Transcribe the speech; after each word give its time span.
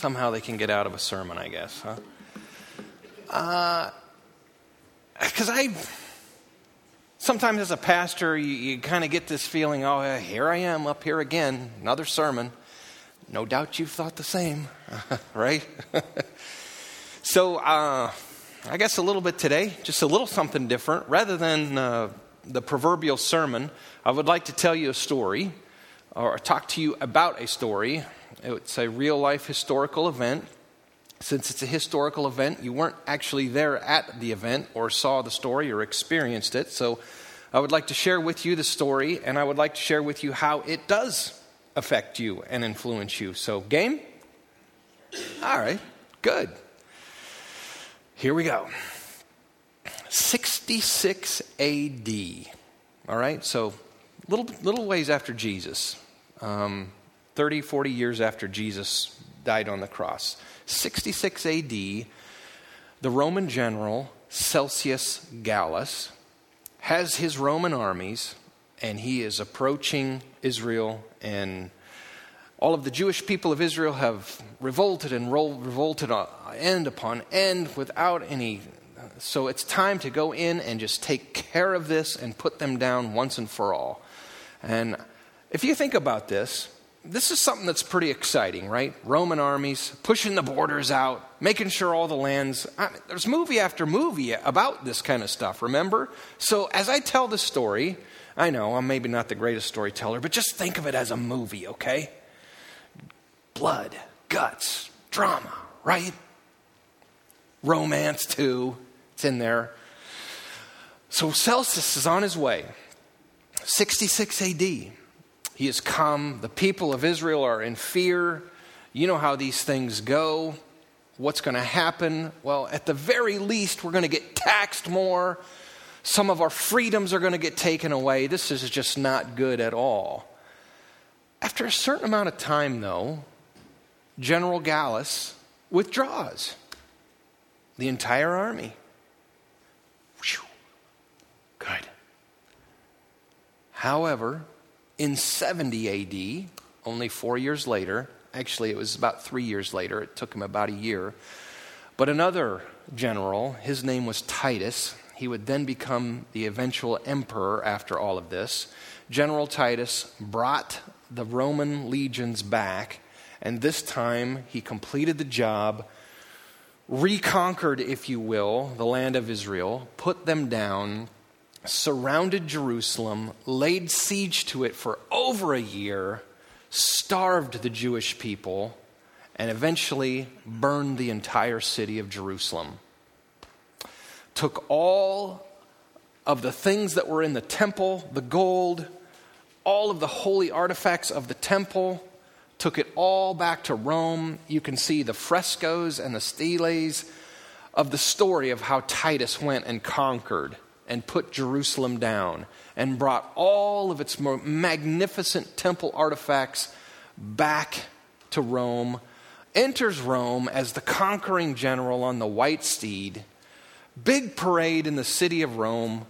somehow 0.00 0.30
they 0.30 0.40
can 0.40 0.56
get 0.56 0.70
out 0.70 0.86
of 0.86 0.94
a 0.94 0.98
sermon, 0.98 1.36
I 1.36 1.48
guess, 1.48 1.82
huh? 1.82 1.96
Because 5.20 5.50
uh, 5.50 5.52
I, 5.52 5.68
sometimes 7.18 7.60
as 7.60 7.70
a 7.70 7.76
pastor, 7.76 8.36
you, 8.36 8.46
you 8.46 8.78
kind 8.78 9.04
of 9.04 9.10
get 9.10 9.26
this 9.26 9.46
feeling, 9.46 9.84
oh, 9.84 10.18
here 10.18 10.48
I 10.48 10.56
am 10.56 10.86
up 10.86 11.04
here 11.04 11.20
again, 11.20 11.70
another 11.82 12.06
sermon. 12.06 12.50
No 13.30 13.44
doubt 13.44 13.78
you've 13.78 13.90
thought 13.90 14.16
the 14.16 14.24
same, 14.24 14.68
right? 15.34 15.68
so, 17.22 17.56
uh, 17.56 18.10
I 18.70 18.76
guess 18.78 18.96
a 18.96 19.02
little 19.02 19.22
bit 19.22 19.38
today, 19.38 19.74
just 19.82 20.00
a 20.00 20.06
little 20.06 20.26
something 20.26 20.66
different. 20.66 21.08
Rather 21.10 21.36
than 21.36 21.76
uh, 21.76 22.08
the 22.44 22.62
proverbial 22.62 23.18
sermon, 23.18 23.70
I 24.02 24.12
would 24.12 24.26
like 24.26 24.46
to 24.46 24.52
tell 24.52 24.74
you 24.74 24.88
a 24.88 24.94
story 24.94 25.52
or 26.16 26.38
talk 26.38 26.68
to 26.68 26.80
you 26.80 26.96
about 27.02 27.40
a 27.40 27.46
story. 27.46 28.02
It's 28.42 28.78
a 28.78 28.88
real 28.88 29.18
life 29.18 29.46
historical 29.46 30.08
event. 30.08 30.46
Since 31.20 31.50
it's 31.50 31.62
a 31.62 31.66
historical 31.66 32.26
event, 32.26 32.62
you 32.62 32.72
weren't 32.72 32.96
actually 33.06 33.48
there 33.48 33.78
at 33.78 34.20
the 34.20 34.32
event 34.32 34.68
or 34.74 34.88
saw 34.88 35.20
the 35.22 35.30
story 35.30 35.70
or 35.70 35.82
experienced 35.82 36.54
it. 36.54 36.70
So 36.70 36.98
I 37.52 37.60
would 37.60 37.72
like 37.72 37.88
to 37.88 37.94
share 37.94 38.20
with 38.20 38.46
you 38.46 38.54
the 38.54 38.64
story, 38.64 39.20
and 39.24 39.38
I 39.38 39.44
would 39.44 39.58
like 39.58 39.74
to 39.74 39.80
share 39.80 40.02
with 40.02 40.22
you 40.22 40.32
how 40.32 40.60
it 40.60 40.86
does 40.86 41.38
affect 41.74 42.18
you 42.20 42.42
and 42.48 42.64
influence 42.64 43.20
you. 43.20 43.34
So, 43.34 43.60
game? 43.60 44.00
All 45.42 45.58
right, 45.58 45.80
good. 46.22 46.50
Here 48.14 48.32
we 48.32 48.44
go. 48.44 48.68
66 50.08 51.42
AD. 51.58 52.10
All 53.08 53.16
right, 53.16 53.44
so 53.44 53.74
little, 54.28 54.46
little 54.62 54.86
ways 54.86 55.10
after 55.10 55.32
Jesus, 55.32 55.96
um, 56.40 56.92
30, 57.40 57.62
40 57.62 57.90
years 57.90 58.20
after 58.20 58.46
Jesus 58.46 59.18
died 59.44 59.66
on 59.66 59.80
the 59.80 59.86
cross. 59.86 60.36
66 60.66 61.46
AD, 61.46 61.70
the 61.70 62.04
Roman 63.04 63.48
general 63.48 64.12
Celsius 64.28 65.26
Gallus 65.42 66.12
has 66.80 67.16
his 67.16 67.38
Roman 67.38 67.72
armies, 67.72 68.34
and 68.82 69.00
he 69.00 69.22
is 69.22 69.40
approaching 69.40 70.20
Israel 70.42 71.02
and 71.22 71.70
all 72.58 72.74
of 72.74 72.84
the 72.84 72.90
Jewish 72.90 73.24
people 73.24 73.52
of 73.52 73.62
Israel 73.62 73.94
have 73.94 74.42
revolted 74.60 75.10
and 75.10 75.32
revolted 75.32 76.10
end 76.54 76.86
upon 76.86 77.22
end 77.32 77.74
without 77.74 78.22
any. 78.28 78.60
So 79.16 79.48
it's 79.48 79.64
time 79.64 79.98
to 80.00 80.10
go 80.10 80.34
in 80.34 80.60
and 80.60 80.78
just 80.78 81.02
take 81.02 81.32
care 81.32 81.72
of 81.72 81.88
this 81.88 82.16
and 82.16 82.36
put 82.36 82.58
them 82.58 82.78
down 82.78 83.14
once 83.14 83.38
and 83.38 83.48
for 83.48 83.72
all. 83.72 84.02
And 84.62 84.96
if 85.50 85.64
you 85.64 85.74
think 85.74 85.94
about 85.94 86.28
this, 86.28 86.68
this 87.04 87.30
is 87.30 87.40
something 87.40 87.66
that's 87.66 87.82
pretty 87.82 88.10
exciting, 88.10 88.68
right? 88.68 88.94
Roman 89.04 89.38
armies 89.38 89.96
pushing 90.02 90.34
the 90.34 90.42
borders 90.42 90.90
out, 90.90 91.40
making 91.40 91.70
sure 91.70 91.94
all 91.94 92.08
the 92.08 92.16
lands. 92.16 92.66
I 92.76 92.90
mean, 92.90 93.00
there's 93.08 93.26
movie 93.26 93.58
after 93.58 93.86
movie 93.86 94.32
about 94.32 94.84
this 94.84 95.00
kind 95.02 95.22
of 95.22 95.30
stuff, 95.30 95.62
remember? 95.62 96.10
So 96.38 96.66
as 96.66 96.88
I 96.88 97.00
tell 97.00 97.28
the 97.28 97.38
story, 97.38 97.96
I 98.36 98.50
know 98.50 98.76
I'm 98.76 98.86
maybe 98.86 99.08
not 99.08 99.28
the 99.28 99.34
greatest 99.34 99.66
storyteller, 99.66 100.20
but 100.20 100.32
just 100.32 100.56
think 100.56 100.78
of 100.78 100.86
it 100.86 100.94
as 100.94 101.10
a 101.10 101.16
movie, 101.16 101.66
okay? 101.68 102.10
blood, 103.60 103.94
guts, 104.30 104.90
drama, 105.10 105.52
right? 105.84 106.14
Romance, 107.62 108.24
too. 108.24 108.74
It's 109.12 109.24
in 109.26 109.38
there. 109.38 109.72
So 111.10 111.30
Celsus 111.30 111.98
is 111.98 112.06
on 112.06 112.22
his 112.22 112.38
way. 112.38 112.64
66 113.64 114.40
AD. 114.40 114.92
He 115.60 115.66
has 115.66 115.82
come. 115.82 116.38
The 116.40 116.48
people 116.48 116.94
of 116.94 117.04
Israel 117.04 117.42
are 117.44 117.60
in 117.60 117.74
fear. 117.74 118.42
You 118.94 119.06
know 119.06 119.18
how 119.18 119.36
these 119.36 119.62
things 119.62 120.00
go. 120.00 120.54
What's 121.18 121.42
going 121.42 121.54
to 121.54 121.60
happen? 121.60 122.32
Well, 122.42 122.66
at 122.68 122.86
the 122.86 122.94
very 122.94 123.36
least, 123.36 123.84
we're 123.84 123.90
going 123.90 124.00
to 124.00 124.08
get 124.08 124.34
taxed 124.34 124.88
more. 124.88 125.38
Some 126.02 126.30
of 126.30 126.40
our 126.40 126.48
freedoms 126.48 127.12
are 127.12 127.18
going 127.18 127.32
to 127.32 127.38
get 127.38 127.58
taken 127.58 127.92
away. 127.92 128.26
This 128.26 128.50
is 128.50 128.70
just 128.70 128.96
not 128.96 129.36
good 129.36 129.60
at 129.60 129.74
all. 129.74 130.26
After 131.42 131.66
a 131.66 131.70
certain 131.70 132.06
amount 132.06 132.28
of 132.28 132.38
time, 132.38 132.80
though, 132.80 133.22
General 134.18 134.60
Gallus 134.60 135.34
withdraws 135.70 136.54
the 137.76 137.88
entire 137.88 138.30
army. 138.30 138.72
Whew. 140.22 140.40
Good. 141.58 141.86
However, 143.72 144.46
in 145.00 145.16
70 145.16 146.44
AD, 146.44 146.50
only 146.84 147.08
four 147.08 147.38
years 147.38 147.66
later, 147.66 148.10
actually, 148.34 148.70
it 148.70 148.76
was 148.76 148.94
about 148.94 149.24
three 149.24 149.44
years 149.44 149.72
later, 149.72 150.02
it 150.02 150.14
took 150.14 150.34
him 150.34 150.42
about 150.42 150.68
a 150.68 150.72
year, 150.72 151.14
but 151.96 152.10
another 152.10 152.60
general, 152.94 153.52
his 153.54 153.82
name 153.82 154.04
was 154.04 154.20
Titus, 154.20 154.94
he 155.16 155.26
would 155.26 155.46
then 155.46 155.64
become 155.64 156.26
the 156.32 156.44
eventual 156.44 156.98
emperor 157.06 157.64
after 157.64 157.98
all 157.98 158.18
of 158.18 158.28
this. 158.28 158.70
General 159.08 159.46
Titus 159.46 160.14
brought 160.20 160.80
the 161.10 161.24
Roman 161.24 161.88
legions 161.88 162.42
back 162.42 163.00
and 163.40 163.62
this 163.62 163.80
time 163.80 164.44
he 164.48 164.60
completed 164.60 165.16
the 165.16 165.24
job, 165.24 165.86
reconquered, 166.88 167.80
if 167.80 168.10
you 168.10 168.20
will, 168.20 168.74
the 168.76 168.84
land 168.84 169.16
of 169.16 169.30
Israel, 169.30 169.88
put 169.96 170.26
them 170.26 170.50
down, 170.50 171.08
surrounded 171.64 172.46
Jerusalem, 172.46 173.32
laid 173.46 173.90
siege 173.90 174.46
to 174.46 174.64
it 174.64 174.74
for 174.74 174.98
over 175.10 175.54
a 175.54 175.60
year, 175.60 176.22
starved 176.70 177.62
the 177.62 177.70
Jewish 177.70 178.18
people, 178.18 178.76
and 179.36 179.50
eventually 179.50 180.28
burned 180.46 180.98
the 180.98 181.10
entire 181.10 181.60
city 181.60 181.98
of 181.98 182.08
Jerusalem. 182.08 182.78
Took 184.34 184.64
all 184.68 185.46
of 186.26 186.42
the 186.42 186.52
things 186.52 186.94
that 186.94 187.08
were 187.08 187.22
in 187.22 187.32
the 187.32 187.40
temple, 187.40 188.08
the 188.12 188.20
gold, 188.20 188.86
all 189.64 189.90
of 189.90 190.00
the 190.00 190.06
holy 190.06 190.50
artifacts 190.50 191.10
of 191.10 191.28
the 191.28 191.34
temple, 191.34 192.02
took 192.58 192.78
it 192.78 192.86
all 192.94 193.34
back 193.34 193.64
to 193.64 193.74
Rome. 193.74 194.38
You 194.46 194.60
can 194.60 194.76
see 194.76 195.02
the 195.02 195.14
frescoes 195.14 195.98
and 195.98 196.14
the 196.14 196.20
steles 196.20 197.04
of 197.74 197.90
the 197.90 197.98
story 197.98 198.50
of 198.50 198.62
how 198.62 198.82
Titus 198.86 199.40
went 199.40 199.66
and 199.66 199.82
conquered 199.82 200.56
and 200.90 201.06
put 201.06 201.30
Jerusalem 201.30 201.98
down 201.98 202.46
and 202.76 202.98
brought 202.98 203.30
all 203.36 203.92
of 203.92 204.00
its 204.00 204.18
magnificent 204.18 205.56
temple 205.56 205.92
artifacts 205.94 206.74
back 207.16 207.84
to 208.30 208.42
Rome. 208.42 209.00
Enters 209.54 210.00
Rome 210.00 210.48
as 210.48 210.72
the 210.72 210.80
conquering 210.80 211.54
general 211.54 212.02
on 212.02 212.18
the 212.18 212.26
white 212.26 212.64
steed. 212.64 213.24
Big 214.02 214.34
parade 214.34 214.88
in 214.88 214.96
the 214.96 215.04
city 215.04 215.42
of 215.42 215.58
Rome. 215.58 216.06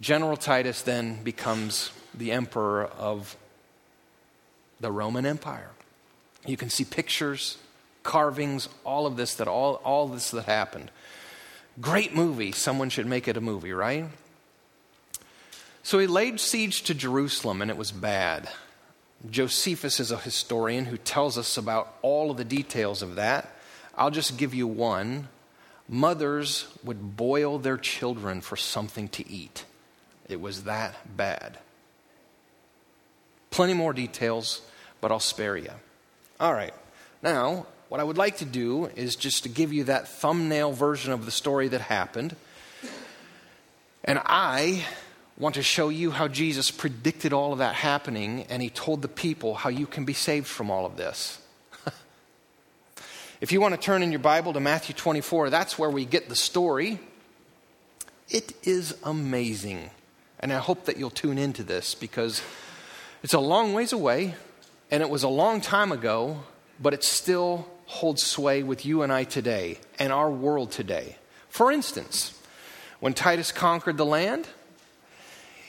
General 0.00 0.36
Titus 0.36 0.80
then 0.80 1.22
becomes 1.22 1.90
the 2.14 2.32
emperor 2.32 2.86
of 2.86 3.36
the 4.80 4.90
Roman 4.90 5.26
Empire. 5.26 5.70
You 6.46 6.56
can 6.56 6.70
see 6.70 6.84
pictures, 6.84 7.58
carvings, 8.02 8.70
all 8.82 9.06
of 9.06 9.18
this 9.18 9.34
that 9.34 9.46
all, 9.48 9.74
all 9.84 10.08
this 10.08 10.30
that 10.30 10.46
happened. 10.46 10.90
Great 11.80 12.14
movie. 12.14 12.52
Someone 12.52 12.90
should 12.90 13.06
make 13.06 13.28
it 13.28 13.36
a 13.36 13.40
movie, 13.40 13.72
right? 13.72 14.06
So 15.82 15.98
he 15.98 16.06
laid 16.06 16.40
siege 16.40 16.82
to 16.82 16.94
Jerusalem 16.94 17.62
and 17.62 17.70
it 17.70 17.76
was 17.76 17.92
bad. 17.92 18.48
Josephus 19.30 20.00
is 20.00 20.10
a 20.10 20.18
historian 20.18 20.86
who 20.86 20.96
tells 20.96 21.36
us 21.38 21.56
about 21.56 21.94
all 22.02 22.30
of 22.30 22.36
the 22.36 22.44
details 22.44 23.02
of 23.02 23.16
that. 23.16 23.54
I'll 23.96 24.10
just 24.10 24.36
give 24.36 24.54
you 24.54 24.66
one. 24.66 25.28
Mothers 25.88 26.66
would 26.84 27.16
boil 27.16 27.58
their 27.58 27.76
children 27.76 28.40
for 28.40 28.56
something 28.56 29.08
to 29.08 29.28
eat. 29.30 29.64
It 30.28 30.40
was 30.40 30.64
that 30.64 31.16
bad. 31.16 31.58
Plenty 33.50 33.74
more 33.74 33.92
details 33.92 34.62
but 35.00 35.10
I'll 35.10 35.20
spare 35.20 35.56
you. 35.56 35.70
All 36.38 36.52
right. 36.52 36.74
Now, 37.22 37.66
what 37.90 37.98
I 37.98 38.04
would 38.04 38.18
like 38.18 38.36
to 38.36 38.44
do 38.44 38.86
is 38.94 39.16
just 39.16 39.42
to 39.42 39.48
give 39.48 39.72
you 39.72 39.82
that 39.84 40.06
thumbnail 40.06 40.70
version 40.70 41.12
of 41.12 41.24
the 41.24 41.32
story 41.32 41.66
that 41.66 41.80
happened. 41.80 42.36
And 44.04 44.20
I 44.24 44.84
want 45.36 45.56
to 45.56 45.62
show 45.64 45.88
you 45.88 46.12
how 46.12 46.28
Jesus 46.28 46.70
predicted 46.70 47.32
all 47.32 47.52
of 47.52 47.58
that 47.58 47.74
happening, 47.74 48.46
and 48.48 48.62
he 48.62 48.70
told 48.70 49.02
the 49.02 49.08
people 49.08 49.56
how 49.56 49.70
you 49.70 49.88
can 49.88 50.04
be 50.04 50.12
saved 50.12 50.46
from 50.46 50.70
all 50.70 50.86
of 50.86 50.96
this. 50.96 51.40
if 53.40 53.50
you 53.50 53.60
want 53.60 53.74
to 53.74 53.80
turn 53.80 54.04
in 54.04 54.12
your 54.12 54.20
Bible 54.20 54.52
to 54.52 54.60
Matthew 54.60 54.94
24, 54.94 55.50
that's 55.50 55.76
where 55.76 55.90
we 55.90 56.04
get 56.04 56.28
the 56.28 56.36
story. 56.36 57.00
It 58.28 58.52
is 58.62 58.96
amazing. 59.02 59.90
And 60.38 60.52
I 60.52 60.58
hope 60.58 60.84
that 60.84 60.96
you'll 60.96 61.10
tune 61.10 61.38
into 61.38 61.64
this 61.64 61.96
because 61.96 62.40
it's 63.24 63.34
a 63.34 63.40
long 63.40 63.74
ways 63.74 63.92
away. 63.92 64.36
And 64.92 65.02
it 65.02 65.10
was 65.10 65.24
a 65.24 65.28
long 65.28 65.60
time 65.60 65.90
ago, 65.90 66.44
but 66.80 66.94
it's 66.94 67.08
still 67.08 67.66
holds 67.90 68.22
sway 68.22 68.62
with 68.62 68.86
you 68.86 69.02
and 69.02 69.12
I 69.12 69.24
today 69.24 69.76
and 69.98 70.12
our 70.12 70.30
world 70.30 70.70
today. 70.70 71.16
For 71.48 71.72
instance, 71.72 72.40
when 73.00 73.14
Titus 73.14 73.50
conquered 73.50 73.96
the 73.96 74.06
land, 74.06 74.46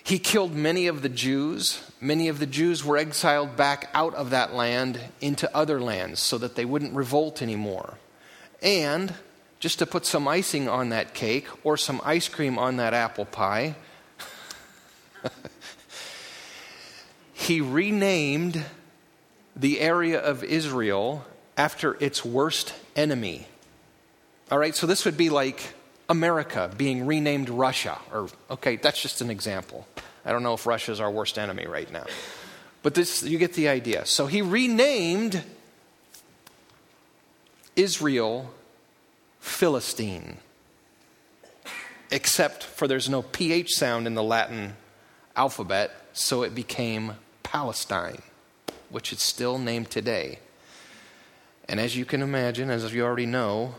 He 0.03 0.19
killed 0.19 0.53
many 0.53 0.85
of 0.85 1.01
the 1.01 1.09
Jews. 1.09 1.81
Many 1.99 2.27
of 2.27 2.37
the 2.37 2.45
Jews 2.45 2.85
were 2.85 2.97
exiled 2.97 3.57
back 3.57 3.89
out 3.95 4.13
of 4.13 4.29
that 4.29 4.53
land 4.53 4.99
into 5.19 5.53
other 5.55 5.81
lands 5.81 6.19
so 6.19 6.37
that 6.37 6.55
they 6.55 6.63
wouldn't 6.63 6.93
revolt 6.93 7.41
anymore. 7.41 7.97
And 8.61 9.15
just 9.59 9.79
to 9.79 9.87
put 9.87 10.05
some 10.05 10.27
icing 10.27 10.69
on 10.69 10.89
that 10.89 11.15
cake 11.15 11.47
or 11.63 11.75
some 11.75 12.01
ice 12.03 12.29
cream 12.29 12.59
on 12.59 12.77
that 12.77 12.93
apple 12.93 13.25
pie, 13.25 13.75
he 17.33 17.61
renamed 17.61 18.63
the 19.55 19.79
area 19.79 20.19
of 20.19 20.43
Israel 20.43 21.25
after 21.61 21.95
its 21.99 22.25
worst 22.25 22.73
enemy. 22.95 23.45
All 24.49 24.57
right, 24.57 24.75
so 24.75 24.87
this 24.87 25.05
would 25.05 25.15
be 25.15 25.29
like 25.29 25.75
America 26.09 26.71
being 26.75 27.05
renamed 27.05 27.49
Russia. 27.51 27.99
Or, 28.11 28.29
okay, 28.49 28.77
that's 28.77 28.99
just 28.99 29.21
an 29.21 29.29
example. 29.29 29.87
I 30.25 30.31
don't 30.31 30.41
know 30.41 30.55
if 30.55 30.65
Russia 30.65 30.91
is 30.91 30.99
our 30.99 31.11
worst 31.11 31.37
enemy 31.37 31.67
right 31.67 31.91
now. 31.91 32.05
But 32.81 32.95
this, 32.95 33.21
you 33.21 33.37
get 33.37 33.53
the 33.53 33.69
idea. 33.69 34.07
So 34.07 34.25
he 34.25 34.41
renamed 34.41 35.43
Israel 37.75 38.49
Philistine, 39.39 40.37
except 42.09 42.63
for 42.63 42.87
there's 42.87 43.07
no 43.07 43.21
PH 43.21 43.69
sound 43.69 44.07
in 44.07 44.15
the 44.15 44.23
Latin 44.23 44.77
alphabet, 45.35 45.91
so 46.11 46.41
it 46.41 46.55
became 46.55 47.17
Palestine, 47.43 48.23
which 48.89 49.13
it's 49.13 49.21
still 49.23 49.59
named 49.59 49.91
today. 49.91 50.39
And 51.67 51.79
as 51.79 51.95
you 51.95 52.05
can 52.05 52.21
imagine, 52.21 52.69
as 52.69 52.93
you 52.93 53.03
already 53.03 53.25
know, 53.25 53.75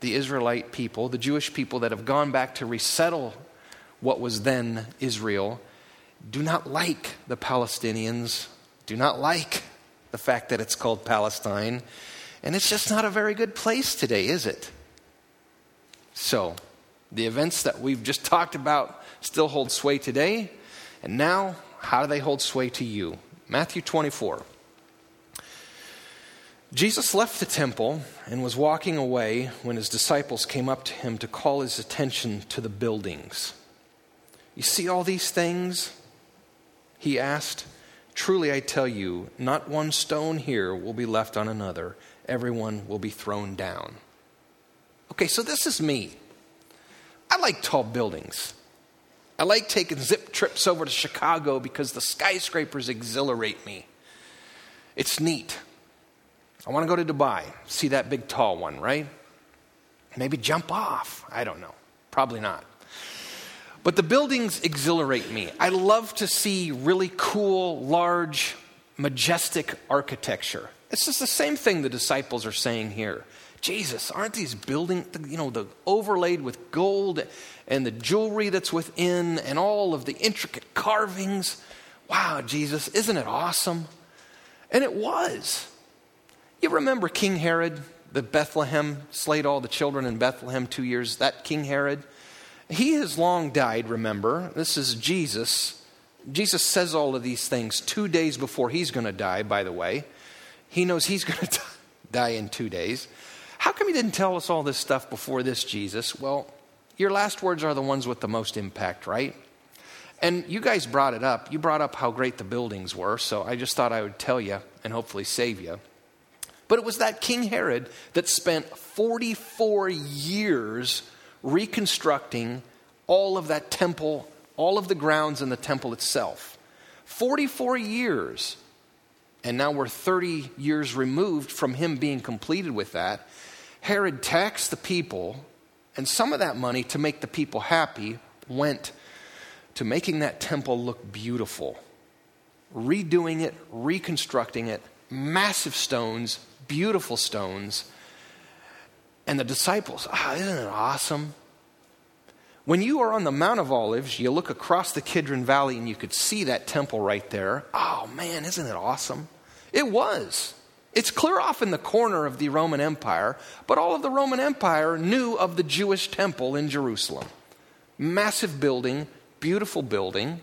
the 0.00 0.14
Israelite 0.14 0.72
people, 0.72 1.08
the 1.08 1.18
Jewish 1.18 1.52
people 1.52 1.80
that 1.80 1.90
have 1.90 2.04
gone 2.04 2.30
back 2.30 2.56
to 2.56 2.66
resettle 2.66 3.34
what 4.00 4.20
was 4.20 4.42
then 4.42 4.86
Israel, 5.00 5.60
do 6.30 6.42
not 6.42 6.66
like 6.66 7.14
the 7.26 7.36
Palestinians, 7.36 8.46
do 8.86 8.96
not 8.96 9.18
like 9.18 9.62
the 10.10 10.18
fact 10.18 10.50
that 10.50 10.60
it's 10.60 10.74
called 10.74 11.04
Palestine. 11.04 11.82
And 12.42 12.54
it's 12.54 12.70
just 12.70 12.90
not 12.90 13.04
a 13.04 13.10
very 13.10 13.34
good 13.34 13.54
place 13.54 13.94
today, 13.94 14.26
is 14.26 14.46
it? 14.46 14.70
So, 16.14 16.56
the 17.12 17.26
events 17.26 17.62
that 17.64 17.80
we've 17.80 18.02
just 18.02 18.24
talked 18.24 18.54
about 18.54 19.02
still 19.20 19.48
hold 19.48 19.70
sway 19.70 19.98
today. 19.98 20.50
And 21.02 21.16
now, 21.16 21.56
how 21.78 22.02
do 22.02 22.08
they 22.08 22.18
hold 22.18 22.40
sway 22.40 22.68
to 22.70 22.84
you? 22.84 23.18
Matthew 23.48 23.82
24. 23.82 24.42
Jesus 26.76 27.14
left 27.14 27.40
the 27.40 27.46
temple 27.46 28.02
and 28.26 28.42
was 28.42 28.54
walking 28.54 28.98
away 28.98 29.46
when 29.62 29.76
his 29.76 29.88
disciples 29.88 30.44
came 30.44 30.68
up 30.68 30.84
to 30.84 30.92
him 30.92 31.16
to 31.16 31.26
call 31.26 31.62
his 31.62 31.78
attention 31.78 32.42
to 32.50 32.60
the 32.60 32.68
buildings. 32.68 33.54
You 34.54 34.62
see 34.62 34.86
all 34.86 35.02
these 35.02 35.30
things? 35.30 35.98
He 36.98 37.18
asked. 37.18 37.64
Truly, 38.14 38.52
I 38.52 38.60
tell 38.60 38.86
you, 38.86 39.30
not 39.38 39.70
one 39.70 39.90
stone 39.90 40.36
here 40.36 40.74
will 40.74 40.92
be 40.92 41.06
left 41.06 41.38
on 41.38 41.48
another. 41.48 41.96
Everyone 42.28 42.86
will 42.86 42.98
be 42.98 43.08
thrown 43.08 43.54
down. 43.54 43.94
Okay, 45.12 45.28
so 45.28 45.42
this 45.42 45.66
is 45.66 45.80
me. 45.80 46.12
I 47.30 47.38
like 47.38 47.62
tall 47.62 47.84
buildings. 47.84 48.52
I 49.38 49.44
like 49.44 49.70
taking 49.70 49.98
zip 49.98 50.30
trips 50.30 50.66
over 50.66 50.84
to 50.84 50.90
Chicago 50.90 51.58
because 51.58 51.92
the 51.92 52.02
skyscrapers 52.02 52.90
exhilarate 52.90 53.64
me. 53.64 53.86
It's 54.94 55.18
neat. 55.18 55.58
I 56.66 56.70
want 56.70 56.82
to 56.82 56.88
go 56.88 56.96
to 56.96 57.04
Dubai, 57.04 57.44
see 57.66 57.88
that 57.88 58.10
big 58.10 58.26
tall 58.26 58.56
one, 58.58 58.80
right? 58.80 59.06
Maybe 60.16 60.36
jump 60.36 60.72
off. 60.72 61.24
I 61.30 61.44
don't 61.44 61.60
know. 61.60 61.74
Probably 62.10 62.40
not. 62.40 62.64
But 63.84 63.94
the 63.94 64.02
buildings 64.02 64.60
exhilarate 64.62 65.30
me. 65.30 65.50
I 65.60 65.68
love 65.68 66.14
to 66.14 66.26
see 66.26 66.72
really 66.72 67.12
cool, 67.16 67.84
large, 67.84 68.56
majestic 68.96 69.74
architecture. 69.88 70.70
It's 70.90 71.04
just 71.04 71.20
the 71.20 71.26
same 71.26 71.56
thing 71.56 71.82
the 71.82 71.88
disciples 71.88 72.46
are 72.46 72.52
saying 72.52 72.92
here. 72.92 73.24
Jesus, 73.60 74.10
aren't 74.10 74.34
these 74.34 74.54
buildings, 74.54 75.06
you 75.28 75.36
know, 75.36 75.50
the 75.50 75.66
overlaid 75.86 76.40
with 76.40 76.70
gold 76.70 77.24
and 77.68 77.86
the 77.86 77.90
jewelry 77.90 78.48
that's 78.48 78.72
within 78.72 79.38
and 79.40 79.58
all 79.58 79.94
of 79.94 80.04
the 80.04 80.14
intricate 80.14 80.74
carvings? 80.74 81.62
Wow, 82.08 82.42
Jesus, 82.42 82.88
isn't 82.88 83.16
it 83.16 83.26
awesome? 83.26 83.86
And 84.70 84.82
it 84.82 84.94
was. 84.94 85.68
You 86.66 86.74
remember 86.74 87.08
King 87.08 87.36
Herod, 87.36 87.80
the 88.10 88.22
Bethlehem, 88.22 89.02
slayed 89.12 89.46
all 89.46 89.60
the 89.60 89.68
children 89.68 90.04
in 90.04 90.18
Bethlehem 90.18 90.66
two 90.66 90.82
years? 90.82 91.18
That 91.18 91.44
King 91.44 91.62
Herod? 91.62 92.02
He 92.68 92.94
has 92.94 93.16
long 93.16 93.52
died, 93.52 93.88
remember. 93.88 94.50
This 94.56 94.76
is 94.76 94.96
Jesus. 94.96 95.80
Jesus 96.32 96.64
says 96.64 96.92
all 96.92 97.14
of 97.14 97.22
these 97.22 97.46
things 97.46 97.80
two 97.80 98.08
days 98.08 98.36
before 98.36 98.68
he's 98.68 98.90
going 98.90 99.06
to 99.06 99.12
die, 99.12 99.44
by 99.44 99.62
the 99.62 99.70
way. 99.70 100.06
He 100.68 100.84
knows 100.84 101.06
he's 101.06 101.22
going 101.32 101.46
to 101.46 101.60
die 102.10 102.30
in 102.30 102.48
two 102.48 102.68
days. 102.68 103.06
How 103.58 103.70
come 103.70 103.86
he 103.86 103.92
didn't 103.92 104.14
tell 104.14 104.34
us 104.34 104.50
all 104.50 104.64
this 104.64 104.76
stuff 104.76 105.08
before 105.08 105.44
this, 105.44 105.62
Jesus? 105.62 106.18
Well, 106.18 106.52
your 106.96 107.12
last 107.12 107.44
words 107.44 107.62
are 107.62 107.74
the 107.74 107.80
ones 107.80 108.08
with 108.08 108.18
the 108.18 108.26
most 108.26 108.56
impact, 108.56 109.06
right? 109.06 109.36
And 110.20 110.44
you 110.48 110.58
guys 110.58 110.84
brought 110.84 111.14
it 111.14 111.22
up. 111.22 111.52
You 111.52 111.60
brought 111.60 111.80
up 111.80 111.94
how 111.94 112.10
great 112.10 112.38
the 112.38 112.44
buildings 112.44 112.96
were, 112.96 113.18
so 113.18 113.44
I 113.44 113.54
just 113.54 113.76
thought 113.76 113.92
I 113.92 114.02
would 114.02 114.18
tell 114.18 114.40
you 114.40 114.58
and 114.82 114.92
hopefully 114.92 115.22
save 115.22 115.60
you. 115.60 115.78
But 116.68 116.78
it 116.78 116.84
was 116.84 116.98
that 116.98 117.20
King 117.20 117.44
Herod 117.44 117.88
that 118.14 118.28
spent 118.28 118.66
44 118.76 119.88
years 119.88 121.02
reconstructing 121.42 122.62
all 123.06 123.38
of 123.38 123.48
that 123.48 123.70
temple, 123.70 124.28
all 124.56 124.78
of 124.78 124.88
the 124.88 124.94
grounds 124.94 125.42
in 125.42 125.48
the 125.48 125.56
temple 125.56 125.92
itself. 125.92 126.58
44 127.04 127.76
years. 127.76 128.56
And 129.44 129.56
now 129.56 129.70
we're 129.70 129.86
30 129.86 130.50
years 130.58 130.94
removed 130.94 131.52
from 131.52 131.74
him 131.74 131.96
being 131.96 132.20
completed 132.20 132.72
with 132.72 132.92
that. 132.92 133.28
Herod 133.80 134.22
taxed 134.22 134.70
the 134.70 134.76
people, 134.76 135.44
and 135.96 136.08
some 136.08 136.32
of 136.32 136.40
that 136.40 136.56
money 136.56 136.82
to 136.84 136.98
make 136.98 137.20
the 137.20 137.28
people 137.28 137.60
happy 137.60 138.18
went 138.48 138.90
to 139.76 139.84
making 139.84 140.18
that 140.20 140.40
temple 140.40 140.82
look 140.82 141.12
beautiful, 141.12 141.78
redoing 142.74 143.42
it, 143.42 143.54
reconstructing 143.70 144.66
it, 144.66 144.82
massive 145.10 145.76
stones, 145.76 146.40
beautiful 146.68 147.16
stones 147.16 147.90
and 149.26 149.40
the 149.40 149.44
disciples, 149.44 150.06
ah, 150.12 150.30
oh, 150.30 150.36
isn't 150.36 150.58
it 150.58 150.68
awesome? 150.68 151.34
When 152.64 152.82
you 152.82 153.00
are 153.00 153.12
on 153.12 153.24
the 153.24 153.32
Mount 153.32 153.60
of 153.60 153.70
Olives, 153.70 154.18
you 154.18 154.30
look 154.30 154.50
across 154.50 154.92
the 154.92 155.00
Kidron 155.00 155.44
Valley 155.44 155.78
and 155.78 155.88
you 155.88 155.94
could 155.94 156.12
see 156.12 156.44
that 156.44 156.66
temple 156.66 157.00
right 157.00 157.28
there. 157.30 157.64
Oh 157.72 158.10
man, 158.14 158.44
isn't 158.44 158.66
it 158.66 158.74
awesome? 158.74 159.28
It 159.72 159.90
was. 159.90 160.54
It's 160.92 161.10
clear 161.10 161.38
off 161.38 161.60
in 161.60 161.70
the 161.70 161.78
corner 161.78 162.24
of 162.24 162.38
the 162.38 162.48
Roman 162.48 162.80
Empire, 162.80 163.36
but 163.66 163.78
all 163.78 163.94
of 163.94 164.02
the 164.02 164.10
Roman 164.10 164.40
Empire 164.40 164.96
knew 164.96 165.34
of 165.34 165.56
the 165.56 165.62
Jewish 165.62 166.10
temple 166.10 166.56
in 166.56 166.70
Jerusalem. 166.70 167.28
Massive 167.98 168.58
building, 168.58 169.06
beautiful 169.38 169.82
building. 169.82 170.40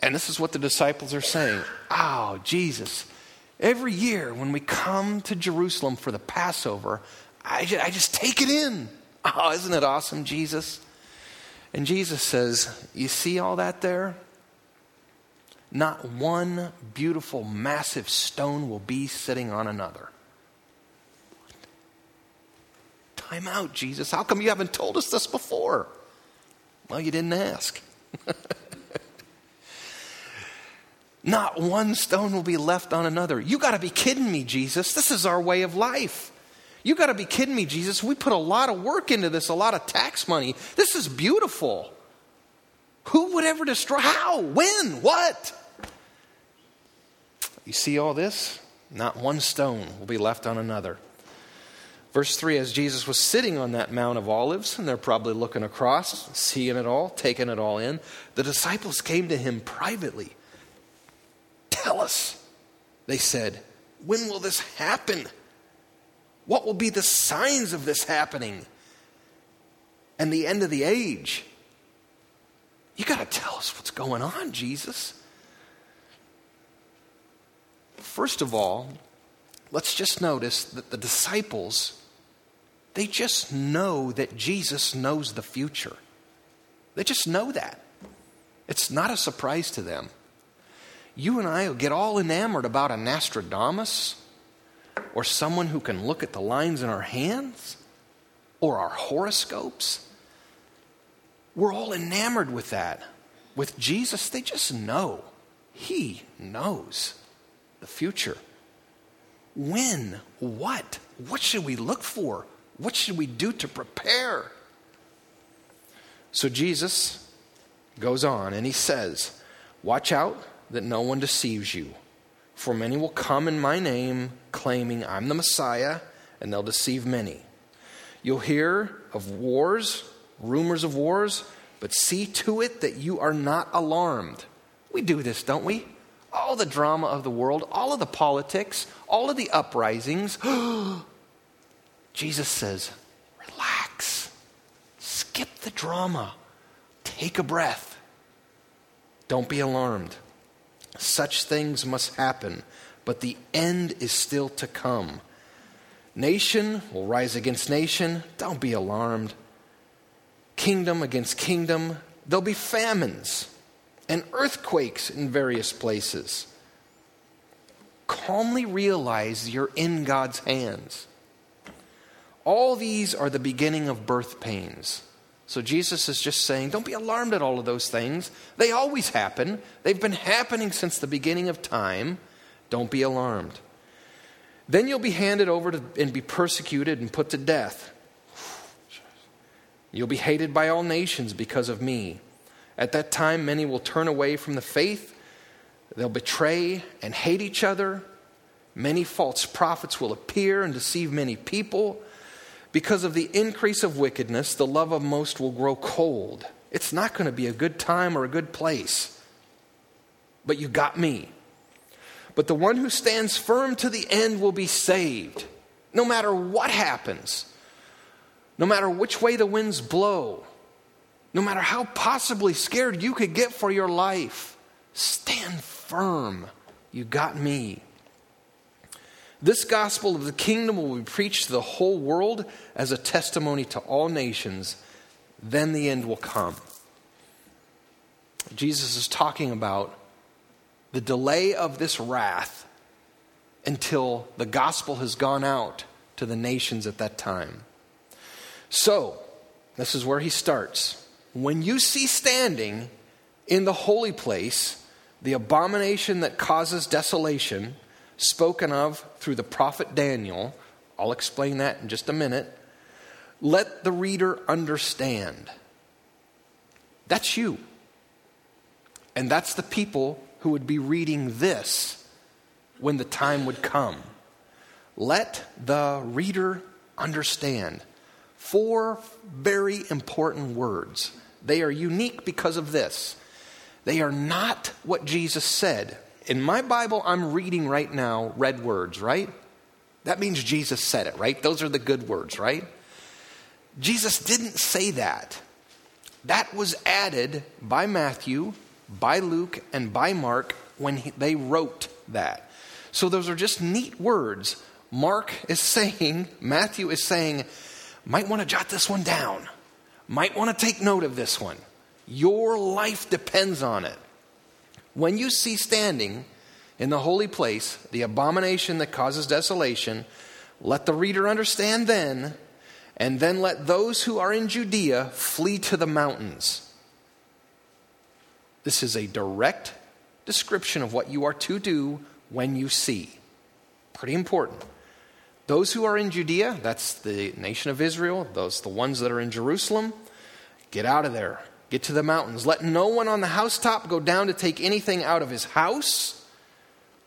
And 0.00 0.14
this 0.14 0.28
is 0.28 0.38
what 0.38 0.52
the 0.52 0.58
disciples 0.58 1.12
are 1.12 1.20
saying. 1.20 1.62
Oh, 1.90 2.40
Jesus. 2.44 3.06
Every 3.64 3.94
year 3.94 4.34
when 4.34 4.52
we 4.52 4.60
come 4.60 5.22
to 5.22 5.34
Jerusalem 5.34 5.96
for 5.96 6.12
the 6.12 6.18
Passover, 6.18 7.00
I 7.42 7.64
just, 7.64 7.82
I 7.82 7.88
just 7.88 8.12
take 8.12 8.40
it 8.42 8.50
in. 8.50 8.88
Oh, 9.26 9.52
isn't 9.52 9.72
it 9.72 9.82
awesome, 9.82 10.24
Jesus? 10.24 10.82
And 11.72 11.86
Jesus 11.86 12.22
says, 12.22 12.86
You 12.92 13.08
see 13.08 13.38
all 13.38 13.56
that 13.56 13.80
there? 13.80 14.16
Not 15.72 16.04
one 16.04 16.72
beautiful, 16.92 17.42
massive 17.42 18.10
stone 18.10 18.68
will 18.68 18.80
be 18.80 19.06
sitting 19.06 19.50
on 19.50 19.66
another. 19.66 20.10
Time 23.16 23.48
out, 23.48 23.72
Jesus. 23.72 24.10
How 24.10 24.24
come 24.24 24.42
you 24.42 24.50
haven't 24.50 24.74
told 24.74 24.98
us 24.98 25.08
this 25.08 25.26
before? 25.26 25.86
Well, 26.90 27.00
you 27.00 27.10
didn't 27.10 27.32
ask. 27.32 27.80
Not 31.26 31.58
one 31.58 31.94
stone 31.94 32.32
will 32.32 32.42
be 32.42 32.58
left 32.58 32.92
on 32.92 33.06
another. 33.06 33.40
You 33.40 33.58
got 33.58 33.70
to 33.70 33.78
be 33.78 33.88
kidding 33.88 34.30
me, 34.30 34.44
Jesus. 34.44 34.92
This 34.92 35.10
is 35.10 35.24
our 35.24 35.40
way 35.40 35.62
of 35.62 35.74
life. 35.74 36.30
You 36.82 36.94
got 36.94 37.06
to 37.06 37.14
be 37.14 37.24
kidding 37.24 37.54
me, 37.54 37.64
Jesus. 37.64 38.02
We 38.02 38.14
put 38.14 38.34
a 38.34 38.36
lot 38.36 38.68
of 38.68 38.82
work 38.82 39.10
into 39.10 39.30
this, 39.30 39.48
a 39.48 39.54
lot 39.54 39.72
of 39.72 39.86
tax 39.86 40.28
money. 40.28 40.54
This 40.76 40.94
is 40.94 41.08
beautiful. 41.08 41.90
Who 43.04 43.34
would 43.34 43.44
ever 43.44 43.64
destroy? 43.64 43.98
How? 43.98 44.42
When? 44.42 45.00
What? 45.00 45.58
You 47.64 47.72
see 47.72 47.98
all 47.98 48.12
this? 48.12 48.60
Not 48.90 49.16
one 49.16 49.40
stone 49.40 49.86
will 49.98 50.06
be 50.06 50.18
left 50.18 50.46
on 50.46 50.58
another. 50.58 50.98
Verse 52.12 52.36
3 52.36 52.58
As 52.58 52.70
Jesus 52.70 53.06
was 53.06 53.18
sitting 53.18 53.56
on 53.56 53.72
that 53.72 53.90
Mount 53.90 54.18
of 54.18 54.28
Olives, 54.28 54.78
and 54.78 54.86
they're 54.86 54.98
probably 54.98 55.32
looking 55.32 55.62
across, 55.62 56.30
seeing 56.38 56.76
it 56.76 56.86
all, 56.86 57.08
taking 57.08 57.48
it 57.48 57.58
all 57.58 57.78
in, 57.78 57.98
the 58.34 58.42
disciples 58.42 59.00
came 59.00 59.28
to 59.28 59.38
him 59.38 59.60
privately. 59.60 60.36
Us, 62.04 62.40
they 63.06 63.16
said, 63.16 63.60
when 64.04 64.28
will 64.28 64.38
this 64.38 64.60
happen? 64.76 65.26
What 66.46 66.66
will 66.66 66.74
be 66.74 66.90
the 66.90 67.02
signs 67.02 67.72
of 67.72 67.86
this 67.86 68.04
happening 68.04 68.66
and 70.18 70.32
the 70.32 70.46
end 70.46 70.62
of 70.62 70.70
the 70.70 70.84
age? 70.84 71.44
You 72.96 73.04
got 73.04 73.18
to 73.18 73.40
tell 73.40 73.56
us 73.56 73.74
what's 73.76 73.90
going 73.90 74.22
on, 74.22 74.52
Jesus. 74.52 75.20
First 77.96 78.42
of 78.42 78.54
all, 78.54 78.90
let's 79.72 79.94
just 79.94 80.20
notice 80.20 80.64
that 80.64 80.90
the 80.90 80.96
disciples, 80.96 82.00
they 82.92 83.06
just 83.06 83.52
know 83.52 84.12
that 84.12 84.36
Jesus 84.36 84.94
knows 84.94 85.32
the 85.32 85.42
future. 85.42 85.96
They 86.94 87.02
just 87.02 87.26
know 87.26 87.50
that. 87.52 87.80
It's 88.68 88.90
not 88.90 89.10
a 89.10 89.16
surprise 89.16 89.70
to 89.72 89.82
them. 89.82 90.10
You 91.16 91.38
and 91.38 91.46
I 91.46 91.68
will 91.68 91.74
get 91.74 91.92
all 91.92 92.18
enamored 92.18 92.64
about 92.64 92.90
a 92.90 92.96
Nostradamus 92.96 94.20
or 95.14 95.22
someone 95.22 95.68
who 95.68 95.80
can 95.80 96.06
look 96.06 96.22
at 96.22 96.32
the 96.32 96.40
lines 96.40 96.82
in 96.82 96.88
our 96.88 97.02
hands 97.02 97.76
or 98.60 98.78
our 98.78 98.88
horoscopes. 98.88 100.08
We're 101.54 101.72
all 101.72 101.92
enamored 101.92 102.52
with 102.52 102.70
that. 102.70 103.02
With 103.54 103.78
Jesus, 103.78 104.28
they 104.28 104.40
just 104.40 104.74
know. 104.74 105.22
He 105.72 106.22
knows 106.38 107.14
the 107.80 107.86
future. 107.86 108.38
When? 109.54 110.20
What? 110.40 110.98
What 111.28 111.40
should 111.40 111.64
we 111.64 111.76
look 111.76 112.02
for? 112.02 112.46
What 112.76 112.96
should 112.96 113.16
we 113.16 113.26
do 113.26 113.52
to 113.52 113.68
prepare? 113.68 114.50
So 116.32 116.48
Jesus 116.48 117.30
goes 118.00 118.24
on 118.24 118.52
and 118.52 118.66
he 118.66 118.72
says, 118.72 119.40
Watch 119.84 120.10
out 120.10 120.42
that 120.74 120.84
no 120.84 121.00
one 121.00 121.20
deceives 121.20 121.74
you. 121.74 121.94
For 122.54 122.74
many 122.74 122.96
will 122.96 123.08
come 123.08 123.48
in 123.48 123.60
my 123.60 123.80
name, 123.80 124.30
claiming 124.52 125.04
I'm 125.04 125.28
the 125.28 125.34
Messiah, 125.34 126.00
and 126.40 126.52
they'll 126.52 126.62
deceive 126.62 127.04
many. 127.04 127.40
You'll 128.22 128.38
hear 128.38 129.02
of 129.12 129.30
wars, 129.30 130.04
rumors 130.40 130.84
of 130.84 130.94
wars, 130.94 131.44
but 131.80 131.92
see 131.92 132.26
to 132.26 132.60
it 132.60 132.80
that 132.80 132.96
you 132.96 133.20
are 133.20 133.34
not 133.34 133.68
alarmed. 133.72 134.44
We 134.92 135.02
do 135.02 135.22
this, 135.22 135.42
don't 135.42 135.64
we? 135.64 135.84
All 136.32 136.56
the 136.56 136.66
drama 136.66 137.06
of 137.06 137.24
the 137.24 137.30
world, 137.30 137.68
all 137.70 137.92
of 137.92 137.98
the 137.98 138.06
politics, 138.06 138.86
all 139.08 139.30
of 139.30 139.36
the 139.36 139.50
uprisings. 139.50 140.38
Jesus 142.12 142.48
says, 142.48 142.92
relax, 143.48 144.30
skip 144.98 145.54
the 145.56 145.70
drama, 145.70 146.34
take 147.02 147.38
a 147.38 147.42
breath. 147.42 147.98
Don't 149.28 149.48
be 149.48 149.60
alarmed. 149.60 150.16
Such 150.96 151.44
things 151.44 151.84
must 151.84 152.14
happen, 152.16 152.62
but 153.04 153.20
the 153.20 153.36
end 153.52 153.94
is 154.00 154.12
still 154.12 154.48
to 154.50 154.66
come. 154.66 155.20
Nation 156.14 156.82
will 156.92 157.06
rise 157.06 157.34
against 157.34 157.68
nation. 157.68 158.22
Don't 158.38 158.60
be 158.60 158.72
alarmed. 158.72 159.34
Kingdom 160.56 161.02
against 161.02 161.36
kingdom. 161.36 161.98
There'll 162.26 162.42
be 162.42 162.54
famines 162.54 163.48
and 164.08 164.22
earthquakes 164.32 165.10
in 165.10 165.30
various 165.30 165.72
places. 165.72 166.46
Calmly 168.06 168.64
realize 168.64 169.48
you're 169.48 169.70
in 169.74 170.04
God's 170.04 170.38
hands. 170.40 171.06
All 172.44 172.76
these 172.76 173.14
are 173.14 173.30
the 173.30 173.38
beginning 173.38 173.88
of 173.88 174.06
birth 174.06 174.38
pains. 174.40 175.02
So 175.46 175.60
Jesus 175.60 176.08
is 176.08 176.20
just 176.20 176.42
saying, 176.42 176.70
don't 176.70 176.86
be 176.86 176.94
alarmed 176.94 177.34
at 177.34 177.42
all 177.42 177.58
of 177.58 177.64
those 177.64 177.88
things. 177.88 178.30
They 178.56 178.72
always 178.72 179.10
happen, 179.10 179.60
they've 179.82 180.00
been 180.00 180.12
happening 180.12 180.72
since 180.72 180.98
the 180.98 181.06
beginning 181.06 181.48
of 181.48 181.60
time. 181.62 182.18
Don't 182.70 182.90
be 182.90 183.02
alarmed. 183.02 183.60
Then 184.68 184.88
you'll 184.88 184.98
be 184.98 185.10
handed 185.10 185.48
over 185.48 185.72
to, 185.72 185.82
and 185.98 186.12
be 186.12 186.22
persecuted 186.22 187.00
and 187.00 187.12
put 187.12 187.30
to 187.30 187.36
death. 187.36 187.92
You'll 189.92 190.06
be 190.08 190.16
hated 190.16 190.52
by 190.52 190.70
all 190.70 190.82
nations 190.82 191.34
because 191.34 191.68
of 191.68 191.80
me. 191.82 192.20
At 192.76 192.92
that 192.92 193.12
time, 193.12 193.44
many 193.44 193.64
will 193.64 193.78
turn 193.78 194.08
away 194.08 194.36
from 194.36 194.54
the 194.54 194.60
faith. 194.60 195.14
They'll 195.96 196.08
betray 196.08 196.82
and 197.02 197.14
hate 197.14 197.40
each 197.40 197.62
other. 197.62 198.02
Many 198.74 199.04
false 199.04 199.46
prophets 199.46 200.00
will 200.00 200.12
appear 200.12 200.64
and 200.64 200.74
deceive 200.74 201.12
many 201.12 201.36
people. 201.36 202.02
Because 202.74 203.04
of 203.04 203.14
the 203.14 203.30
increase 203.32 203.84
of 203.84 203.98
wickedness, 203.98 204.56
the 204.56 204.66
love 204.66 204.90
of 204.90 205.00
most 205.00 205.38
will 205.38 205.52
grow 205.52 205.76
cold. 205.76 206.44
It's 206.72 206.92
not 206.92 207.14
going 207.14 207.26
to 207.26 207.32
be 207.32 207.46
a 207.46 207.52
good 207.52 207.78
time 207.78 208.18
or 208.18 208.24
a 208.24 208.28
good 208.28 208.52
place. 208.52 209.22
But 210.44 210.58
you 210.58 210.66
got 210.66 210.98
me. 210.98 211.28
But 212.34 212.48
the 212.48 212.54
one 212.56 212.76
who 212.76 212.90
stands 212.90 213.36
firm 213.36 213.76
to 213.76 213.88
the 213.88 214.04
end 214.10 214.40
will 214.40 214.50
be 214.50 214.66
saved, 214.66 215.44
no 215.92 216.04
matter 216.04 216.34
what 216.34 216.68
happens, 216.68 217.46
no 218.58 218.66
matter 218.66 218.90
which 218.90 219.22
way 219.22 219.36
the 219.36 219.46
winds 219.46 219.80
blow, 219.80 220.44
no 221.32 221.42
matter 221.42 221.60
how 221.60 221.84
possibly 221.84 222.54
scared 222.54 223.04
you 223.04 223.14
could 223.14 223.34
get 223.34 223.52
for 223.52 223.70
your 223.70 223.88
life. 223.88 224.56
Stand 224.94 225.62
firm. 225.62 226.48
You 226.90 227.04
got 227.04 227.36
me. 227.36 227.83
This 229.44 229.66
gospel 229.66 230.16
of 230.16 230.24
the 230.24 230.32
kingdom 230.32 230.78
will 230.78 230.96
be 230.96 231.02
preached 231.02 231.46
to 231.46 231.52
the 231.52 231.60
whole 231.60 231.98
world 231.98 232.46
as 232.74 232.92
a 232.92 232.96
testimony 232.96 233.66
to 233.66 233.78
all 233.80 234.08
nations. 234.08 234.76
Then 235.42 235.74
the 235.74 235.90
end 235.90 236.06
will 236.06 236.16
come. 236.16 236.56
Jesus 238.56 238.96
is 238.96 239.06
talking 239.06 239.50
about 239.50 239.98
the 240.92 241.02
delay 241.02 241.52
of 241.54 241.76
this 241.76 242.00
wrath 242.00 242.66
until 243.66 244.28
the 244.38 244.46
gospel 244.46 244.96
has 244.96 245.14
gone 245.14 245.44
out 245.44 245.84
to 246.16 246.24
the 246.24 246.36
nations 246.36 246.86
at 246.86 246.96
that 246.96 247.18
time. 247.18 247.64
So, 248.70 249.18
this 249.76 249.94
is 249.94 250.06
where 250.06 250.20
he 250.20 250.30
starts. 250.30 251.06
When 251.34 251.60
you 251.60 251.80
see 251.80 252.06
standing 252.06 252.88
in 253.46 253.66
the 253.66 253.74
holy 253.74 254.12
place 254.12 254.82
the 255.20 255.34
abomination 255.34 256.20
that 256.20 256.38
causes 256.38 256.86
desolation, 256.86 257.76
spoken 258.16 258.72
of 258.72 259.04
through 259.18 259.34
the 259.34 259.42
prophet 259.42 259.94
Daniel. 259.94 260.54
I'll 260.98 261.12
explain 261.12 261.58
that 261.58 261.80
in 261.80 261.88
just 261.88 262.08
a 262.08 262.12
minute. 262.12 262.56
Let 263.40 263.84
the 263.84 263.92
reader 263.92 264.38
understand. 264.48 265.50
That's 267.08 267.36
you. 267.36 267.58
And 269.16 269.30
that's 269.30 269.54
the 269.54 269.62
people 269.62 270.22
who 270.40 270.50
would 270.50 270.66
be 270.66 270.78
reading 270.78 271.38
this 271.38 272.06
when 272.78 272.96
the 272.96 273.04
time 273.04 273.46
would 273.46 273.62
come. 273.62 273.96
Let 274.96 275.44
the 275.64 276.02
reader 276.04 276.62
understand. 276.96 277.82
Four 278.36 279.00
very 279.26 279.82
important 279.90 280.56
words. 280.56 281.12
They 281.44 281.62
are 281.62 281.70
unique 281.70 282.24
because 282.24 282.56
of 282.56 282.72
this. 282.72 283.16
They 283.84 284.00
are 284.00 284.12
not 284.12 284.68
what 284.82 285.04
Jesus 285.04 285.44
said 285.44 285.98
in 286.26 286.40
my 286.40 286.62
Bible, 286.62 287.02
I'm 287.04 287.32
reading 287.32 287.68
right 287.68 287.92
now 287.92 288.32
red 288.36 288.64
words, 288.64 289.00
right? 289.00 289.28
That 290.04 290.18
means 290.18 290.42
Jesus 290.42 290.82
said 290.82 291.06
it, 291.06 291.18
right? 291.18 291.40
Those 291.42 291.62
are 291.62 291.68
the 291.68 291.78
good 291.78 292.08
words, 292.08 292.38
right? 292.38 292.64
Jesus 293.80 294.18
didn't 294.18 294.58
say 294.58 294.92
that. 294.92 295.40
That 296.26 296.54
was 296.54 296.74
added 296.86 297.42
by 297.60 297.86
Matthew, 297.86 298.52
by 298.88 299.18
Luke, 299.18 299.62
and 299.72 299.92
by 299.92 300.12
Mark 300.12 300.52
when 300.78 300.98
he, 300.98 301.10
they 301.10 301.34
wrote 301.34 301.88
that. 302.08 302.50
So 302.92 303.08
those 303.08 303.28
are 303.28 303.34
just 303.34 303.60
neat 303.60 304.00
words. 304.00 304.62
Mark 304.90 305.32
is 305.48 305.60
saying, 305.60 306.28
Matthew 306.40 306.90
is 306.90 307.04
saying, 307.04 307.44
might 308.06 308.28
want 308.28 308.40
to 308.40 308.46
jot 308.46 308.68
this 308.68 308.88
one 308.88 309.02
down, 309.02 309.48
might 310.06 310.36
want 310.36 310.56
to 310.56 310.66
take 310.66 310.80
note 310.80 311.04
of 311.04 311.16
this 311.16 311.40
one. 311.40 311.56
Your 312.06 312.58
life 312.58 313.10
depends 313.10 313.62
on 313.62 313.84
it. 313.84 313.96
When 314.94 315.18
you 315.18 315.30
see 315.30 315.56
standing 315.56 316.24
in 316.78 316.90
the 316.90 317.00
holy 317.00 317.28
place 317.28 317.76
the 317.90 318.02
abomination 318.02 318.78
that 318.78 318.92
causes 318.92 319.26
desolation, 319.26 320.04
let 320.60 320.86
the 320.86 320.94
reader 320.94 321.28
understand 321.28 321.86
then, 321.86 322.34
and 322.96 323.20
then 323.20 323.40
let 323.40 323.66
those 323.66 324.04
who 324.04 324.18
are 324.18 324.32
in 324.32 324.48
Judea 324.48 325.06
flee 325.06 325.58
to 325.58 325.76
the 325.76 325.86
mountains. 325.86 326.72
This 328.62 328.82
is 328.82 328.96
a 328.96 329.06
direct 329.06 329.74
description 330.24 330.82
of 330.82 330.92
what 330.92 331.10
you 331.10 331.24
are 331.24 331.34
to 331.34 331.58
do 331.58 332.00
when 332.30 332.56
you 332.56 332.68
see. 332.68 333.10
Pretty 333.92 334.14
important. 334.14 334.64
Those 335.46 335.72
who 335.72 335.84
are 335.84 335.98
in 335.98 336.10
Judea, 336.10 336.58
that's 336.62 336.94
the 336.94 337.34
nation 337.36 337.70
of 337.70 337.80
Israel, 337.82 338.26
those 338.32 338.62
the 338.62 338.70
ones 338.70 339.00
that 339.00 339.12
are 339.12 339.20
in 339.20 339.30
Jerusalem, 339.30 339.92
get 340.70 340.86
out 340.86 341.04
of 341.04 341.12
there. 341.12 341.40
Get 341.70 341.84
to 341.84 341.92
the 341.92 342.02
mountains. 342.02 342.46
Let 342.46 342.62
no 342.62 342.88
one 342.88 343.08
on 343.08 343.20
the 343.20 343.26
housetop 343.28 343.88
go 343.88 344.00
down 344.00 344.28
to 344.28 344.32
take 344.32 344.60
anything 344.60 345.02
out 345.02 345.22
of 345.22 345.30
his 345.30 345.44
house. 345.44 346.24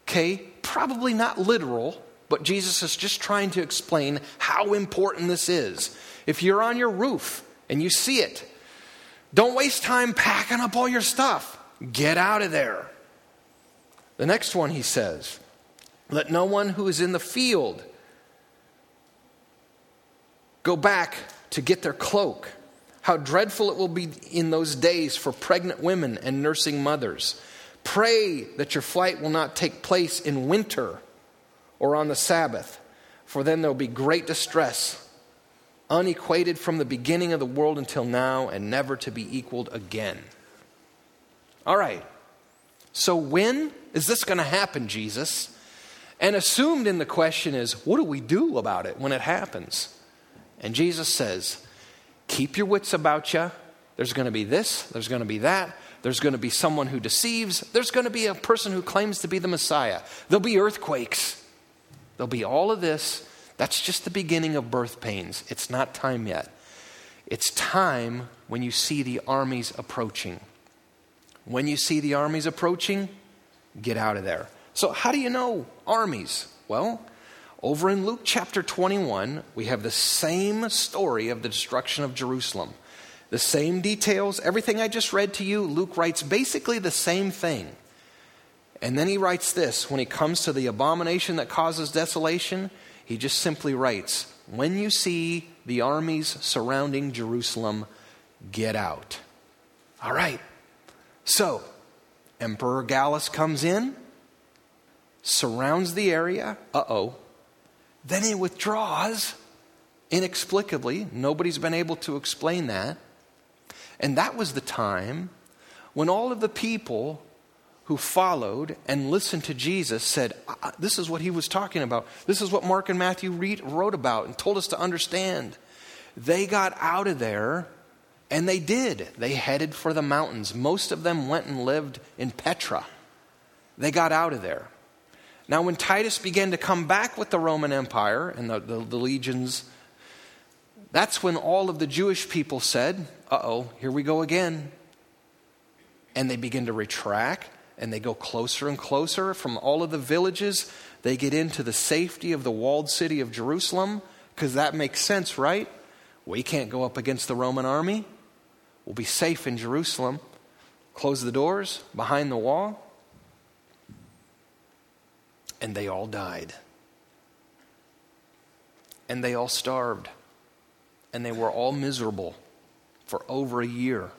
Okay, 0.03 0.37
probably 0.61 1.13
not 1.13 1.37
literal, 1.37 2.01
but 2.29 2.43
Jesus 2.43 2.83
is 2.83 2.95
just 2.95 3.21
trying 3.21 3.51
to 3.51 3.61
explain 3.61 4.19
how 4.37 4.73
important 4.73 5.27
this 5.27 5.49
is. 5.49 5.97
If 6.25 6.43
you're 6.43 6.61
on 6.61 6.77
your 6.77 6.89
roof 6.89 7.43
and 7.69 7.81
you 7.81 7.89
see 7.89 8.19
it, 8.19 8.45
don't 9.33 9.55
waste 9.55 9.83
time 9.83 10.13
packing 10.13 10.59
up 10.59 10.75
all 10.75 10.87
your 10.87 11.01
stuff. 11.01 11.59
Get 11.91 12.17
out 12.17 12.41
of 12.41 12.51
there. 12.51 12.89
The 14.17 14.25
next 14.25 14.55
one 14.55 14.71
he 14.71 14.81
says, 14.81 15.39
Let 16.09 16.31
no 16.31 16.45
one 16.45 16.69
who 16.69 16.87
is 16.87 17.01
in 17.01 17.11
the 17.11 17.19
field 17.19 17.83
go 20.63 20.75
back 20.75 21.17
to 21.51 21.61
get 21.61 21.81
their 21.81 21.93
cloak. 21.93 22.49
How 23.07 23.15
dreadful 23.15 23.71
it 23.71 23.77
will 23.77 23.87
be 23.87 24.09
in 24.33 24.49
those 24.49 24.75
days 24.75 25.15
for 25.15 25.31
pregnant 25.31 25.81
women 25.81 26.19
and 26.23 26.43
nursing 26.43 26.83
mothers. 26.83 27.39
Pray 27.85 28.41
that 28.57 28.75
your 28.75 28.81
flight 28.81 29.21
will 29.21 29.29
not 29.29 29.55
take 29.55 29.81
place 29.81 30.19
in 30.19 30.49
winter 30.49 30.99
or 31.79 31.95
on 31.95 32.09
the 32.09 32.17
Sabbath, 32.17 32.81
for 33.25 33.45
then 33.45 33.61
there 33.61 33.69
will 33.71 33.75
be 33.75 33.87
great 33.87 34.27
distress, 34.27 35.07
unequated 35.89 36.59
from 36.59 36.79
the 36.79 36.83
beginning 36.83 37.31
of 37.31 37.39
the 37.39 37.45
world 37.45 37.77
until 37.77 38.03
now, 38.03 38.49
and 38.49 38.69
never 38.69 38.97
to 38.97 39.09
be 39.09 39.37
equaled 39.37 39.69
again. 39.71 40.17
All 41.65 41.77
right. 41.77 42.05
So, 42.91 43.15
when 43.15 43.71
is 43.93 44.05
this 44.05 44.25
going 44.25 44.39
to 44.39 44.43
happen, 44.43 44.89
Jesus? 44.89 45.57
And 46.19 46.35
assumed 46.35 46.87
in 46.87 46.97
the 46.97 47.05
question 47.05 47.55
is, 47.55 47.85
what 47.85 47.95
do 47.95 48.03
we 48.03 48.19
do 48.19 48.57
about 48.57 48.85
it 48.85 48.99
when 48.99 49.13
it 49.13 49.21
happens? 49.21 49.97
And 50.59 50.75
Jesus 50.75 51.07
says, 51.07 51.65
keep 52.27 52.57
your 52.57 52.67
wits 52.67 52.93
about 52.93 53.34
you. 53.34 53.51
There's 53.96 54.13
going 54.13 54.25
to 54.25 54.31
be 54.31 54.43
this, 54.43 54.84
there's 54.84 55.07
going 55.07 55.22
to 55.22 55.25
be 55.25 55.39
that, 55.39 55.75
there's 56.03 56.19
going 56.19 56.34
to 56.34 56.39
be 56.39 56.51
someone 56.51 56.88
who 56.88 57.00
deceives, 57.00 57.62
there's 57.74 57.89
going 57.89 58.03
to 58.03 58.12
be 58.12 58.27
a 58.27 58.36
person 58.36 58.72
who 58.72 58.81
claims 58.81 59.19
to 59.19 59.27
be 59.27 59.39
the 59.39 59.48
Messiah. 59.48 60.01
There'll 60.29 60.39
be 60.39 60.60
earthquakes, 60.60 61.43
there'll 62.17 62.27
be 62.27 62.43
all 62.43 62.72
of 62.72 62.81
this. 62.81 63.27
That's 63.57 63.81
just 63.81 64.03
the 64.03 64.12
beginning 64.12 64.55
of 64.55 64.69
birth 64.69 65.01
pains. 65.01 65.43
It's 65.48 65.72
not 65.72 65.96
time 65.96 66.27
yet. 66.27 66.55
It's 67.25 67.50
time 67.51 68.29
when 68.48 68.62
you 68.62 68.69
see 68.69 69.01
the 69.01 69.19
armies 69.27 69.74
approaching. 69.77 70.39
When 71.46 71.67
you 71.67 71.75
see 71.75 72.00
the 72.00 72.13
armies 72.13 72.46
approaching, 72.46 73.10
get 73.81 73.98
out 73.98 74.15
of 74.15 74.24
there. 74.24 74.48
So, 74.75 74.91
how 74.91 75.12
do 75.12 75.19
you 75.19 75.29
know 75.29 75.65
armies? 75.88 76.48
Well, 76.67 77.01
over 77.67 77.89
in 77.89 78.05
Luke 78.05 78.21
chapter 78.24 78.63
21, 78.63 79.43
we 79.53 79.65
have 79.65 79.83
the 79.83 79.91
same 79.91 80.69
story 80.69 81.27
of 81.27 81.41
the 81.41 81.50
destruction 81.50 82.05
of 82.05 82.15
Jerusalem. 82.15 82.74
The 83.29 83.38
same 83.38 83.81
details, 83.81 84.39
everything 84.39 84.79
I 84.79 84.88
just 84.88 85.12
read 85.12 85.33
to 85.33 85.43
you, 85.43 85.63
Luke 85.63 85.97
writes 85.97 86.24
basically 86.24 86.79
the 86.79 86.91
same 86.91 87.29
thing. 87.29 87.67
And 88.81 88.97
then 88.97 89.09
he 89.09 89.17
writes 89.17 89.51
this 89.51 89.91
when 89.91 90.00
he 90.00 90.05
comes 90.05 90.43
to 90.43 90.53
the 90.53 90.67
abomination 90.67 91.36
that 91.36 91.50
causes 91.50 91.91
desolation, 91.91 92.71
he 93.03 93.17
just 93.17 93.39
simply 93.39 93.74
writes, 93.74 94.31
When 94.50 94.77
you 94.77 94.89
see 94.89 95.50
the 95.65 95.81
armies 95.81 96.38
surrounding 96.39 97.12
Jerusalem, 97.12 97.86
get 98.50 98.77
out. 98.77 99.19
All 100.01 100.13
right. 100.13 100.39
So, 101.25 101.63
Emperor 102.39 102.83
Gallus 102.83 103.27
comes 103.27 103.65
in 103.65 103.93
surrounds 105.21 105.93
the 105.93 106.12
area. 106.12 106.57
Uh 106.74 106.83
oh. 106.88 107.15
Then 108.07 108.23
he 108.23 108.33
withdraws 108.33 109.35
inexplicably. 110.09 111.07
Nobody's 111.11 111.57
been 111.57 111.73
able 111.73 111.97
to 111.97 112.15
explain 112.15 112.67
that. 112.67 112.97
And 113.99 114.17
that 114.17 114.35
was 114.35 114.53
the 114.53 114.61
time 114.61 115.29
when 115.93 116.09
all 116.09 116.31
of 116.31 116.39
the 116.39 116.49
people 116.49 117.21
who 117.85 117.97
followed 117.97 118.77
and 118.87 119.11
listened 119.11 119.43
to 119.45 119.53
Jesus 119.53 120.03
said, 120.03 120.33
This 120.79 120.99
is 120.99 121.09
what 121.09 121.21
he 121.21 121.31
was 121.31 121.47
talking 121.47 121.81
about. 121.81 122.07
This 122.25 122.41
is 122.41 122.51
what 122.51 122.63
Mark 122.63 122.89
and 122.89 122.99
Matthew 122.99 123.31
read, 123.31 123.61
wrote 123.61 123.93
about 123.93 124.25
and 124.25 124.37
told 124.37 124.57
us 124.57 124.67
to 124.67 124.79
understand. 124.79 125.57
They 126.15 126.47
got 126.47 126.77
out 126.79 127.07
of 127.07 127.19
there, 127.19 127.67
and 128.29 128.47
they 128.47 128.59
did. 128.59 129.07
They 129.17 129.33
headed 129.35 129.75
for 129.75 129.93
the 129.93 130.01
mountains. 130.01 130.53
Most 130.53 130.91
of 130.91 131.03
them 131.03 131.27
went 131.27 131.45
and 131.45 131.65
lived 131.65 131.99
in 132.17 132.31
Petra. 132.31 132.85
They 133.77 133.91
got 133.91 134.11
out 134.11 134.33
of 134.33 134.41
there. 134.41 134.69
Now, 135.49 135.61
when 135.61 135.77
Titus 135.77 136.17
began 136.17 136.51
to 136.51 136.57
come 136.57 136.87
back 136.87 137.17
with 137.17 137.29
the 137.29 137.39
Roman 137.39 137.71
Empire 137.71 138.29
and 138.29 138.49
the, 138.49 138.59
the, 138.59 138.79
the 138.79 138.97
legions, 138.97 139.63
that's 140.91 141.23
when 141.23 141.37
all 141.37 141.69
of 141.69 141.79
the 141.79 141.87
Jewish 141.87 142.27
people 142.27 142.59
said, 142.59 143.07
uh 143.31 143.39
oh, 143.43 143.69
here 143.79 143.91
we 143.91 144.03
go 144.03 144.21
again. 144.21 144.71
And 146.15 146.29
they 146.29 146.35
begin 146.35 146.65
to 146.65 146.73
retract 146.73 147.49
and 147.77 147.93
they 147.93 147.99
go 147.99 148.13
closer 148.13 148.67
and 148.67 148.77
closer 148.77 149.33
from 149.33 149.57
all 149.59 149.83
of 149.83 149.91
the 149.91 149.97
villages. 149.97 150.71
They 151.03 151.15
get 151.15 151.33
into 151.33 151.63
the 151.63 151.73
safety 151.73 152.33
of 152.33 152.43
the 152.43 152.51
walled 152.51 152.89
city 152.89 153.21
of 153.21 153.31
Jerusalem 153.31 154.01
because 154.35 154.55
that 154.55 154.73
makes 154.73 154.99
sense, 154.99 155.37
right? 155.37 155.69
We 156.25 156.43
can't 156.43 156.69
go 156.69 156.83
up 156.83 156.97
against 156.97 157.27
the 157.27 157.36
Roman 157.36 157.65
army. 157.65 158.03
We'll 158.86 158.95
be 158.95 159.05
safe 159.05 159.47
in 159.47 159.57
Jerusalem. 159.57 160.19
Close 160.93 161.21
the 161.21 161.31
doors 161.31 161.83
behind 161.95 162.31
the 162.31 162.38
wall 162.38 162.87
and 165.62 165.76
they 165.76 165.88
all 165.88 166.08
died. 166.08 166.54
And 169.10 169.24
they 169.24 169.34
all 169.34 169.48
starved. 169.48 170.10
And 171.13 171.26
they 171.26 171.32
were 171.32 171.50
all 171.50 171.72
miserable 171.72 172.36
for 173.06 173.24
over 173.28 173.62
a 173.62 173.67
year. 173.67 174.12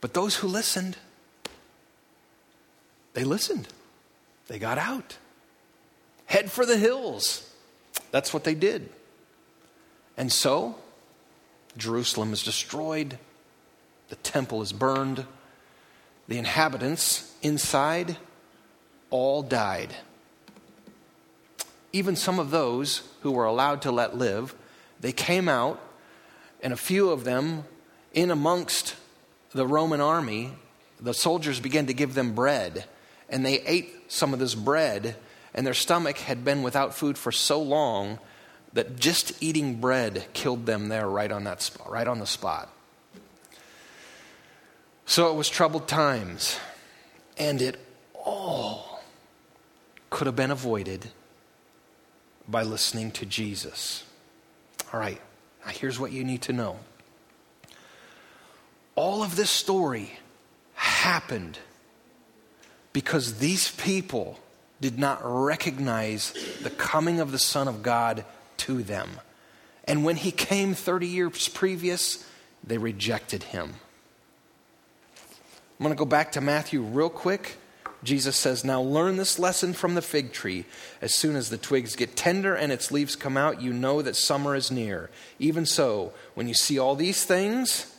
But 0.00 0.14
those 0.14 0.36
who 0.36 0.48
listened, 0.48 0.96
they 3.14 3.24
listened. 3.24 3.68
They 4.46 4.58
got 4.58 4.78
out. 4.78 5.18
Head 6.26 6.50
for 6.50 6.64
the 6.64 6.76
hills. 6.76 7.52
That's 8.10 8.32
what 8.32 8.44
they 8.44 8.54
did. 8.54 8.88
And 10.16 10.32
so, 10.32 10.76
Jerusalem 11.76 12.32
is 12.32 12.42
destroyed. 12.42 13.18
The 14.08 14.16
temple 14.16 14.62
is 14.62 14.72
burned. 14.72 15.26
The 16.26 16.38
inhabitants 16.38 17.34
inside 17.42 18.16
all 19.10 19.42
died. 19.42 19.94
Even 21.92 22.16
some 22.16 22.38
of 22.38 22.50
those 22.50 23.02
who 23.22 23.30
were 23.30 23.44
allowed 23.44 23.82
to 23.82 23.90
let 23.90 24.16
live, 24.16 24.54
they 25.00 25.12
came 25.12 25.48
out, 25.48 25.80
and 26.62 26.72
a 26.72 26.76
few 26.76 27.10
of 27.10 27.24
them, 27.24 27.64
in 28.12 28.30
amongst 28.30 28.96
the 29.52 29.66
Roman 29.66 30.00
army, 30.00 30.52
the 31.00 31.14
soldiers 31.14 31.60
began 31.60 31.86
to 31.86 31.94
give 31.94 32.14
them 32.14 32.34
bread, 32.34 32.84
and 33.28 33.44
they 33.44 33.60
ate 33.60 34.12
some 34.12 34.32
of 34.32 34.38
this 34.38 34.54
bread, 34.54 35.16
and 35.54 35.66
their 35.66 35.74
stomach 35.74 36.18
had 36.18 36.44
been 36.44 36.62
without 36.62 36.94
food 36.94 37.16
for 37.16 37.32
so 37.32 37.60
long 37.60 38.18
that 38.72 38.98
just 38.98 39.42
eating 39.42 39.80
bread 39.80 40.26
killed 40.34 40.66
them 40.66 40.88
there 40.88 41.08
right 41.08 41.32
on 41.32 41.44
that 41.44 41.62
spot, 41.62 41.90
right 41.90 42.06
on 42.06 42.18
the 42.18 42.26
spot. 42.26 42.68
So 45.06 45.30
it 45.30 45.36
was 45.36 45.48
troubled 45.48 45.88
times, 45.88 46.58
and 47.38 47.62
it 47.62 47.80
all 48.14 48.87
could 50.10 50.26
have 50.26 50.36
been 50.36 50.50
avoided 50.50 51.10
by 52.48 52.62
listening 52.62 53.10
to 53.12 53.26
Jesus. 53.26 54.04
All 54.92 55.00
right, 55.00 55.20
now 55.64 55.72
here's 55.72 56.00
what 56.00 56.12
you 56.12 56.24
need 56.24 56.42
to 56.42 56.52
know. 56.52 56.78
All 58.94 59.22
of 59.22 59.36
this 59.36 59.50
story 59.50 60.18
happened 60.74 61.58
because 62.92 63.38
these 63.38 63.70
people 63.72 64.38
did 64.80 64.98
not 64.98 65.20
recognize 65.22 66.32
the 66.62 66.70
coming 66.70 67.20
of 67.20 67.32
the 67.32 67.38
Son 67.38 67.68
of 67.68 67.82
God 67.82 68.24
to 68.58 68.82
them. 68.82 69.08
And 69.84 70.04
when 70.04 70.16
he 70.16 70.30
came 70.30 70.74
30 70.74 71.06
years 71.06 71.48
previous, 71.48 72.24
they 72.64 72.78
rejected 72.78 73.44
him. 73.44 73.74
I'm 75.78 75.84
going 75.84 75.94
to 75.94 75.98
go 75.98 76.04
back 76.04 76.32
to 76.32 76.40
Matthew 76.40 76.82
real 76.82 77.08
quick 77.08 77.56
Jesus 78.04 78.36
says, 78.36 78.64
Now 78.64 78.80
learn 78.80 79.16
this 79.16 79.38
lesson 79.38 79.72
from 79.72 79.94
the 79.94 80.02
fig 80.02 80.32
tree. 80.32 80.64
As 81.02 81.14
soon 81.14 81.34
as 81.34 81.50
the 81.50 81.58
twigs 81.58 81.96
get 81.96 82.16
tender 82.16 82.54
and 82.54 82.72
its 82.72 82.92
leaves 82.92 83.16
come 83.16 83.36
out, 83.36 83.60
you 83.60 83.72
know 83.72 84.02
that 84.02 84.16
summer 84.16 84.54
is 84.54 84.70
near. 84.70 85.10
Even 85.38 85.66
so, 85.66 86.12
when 86.34 86.46
you 86.46 86.54
see 86.54 86.78
all 86.78 86.94
these 86.94 87.24
things, 87.24 87.94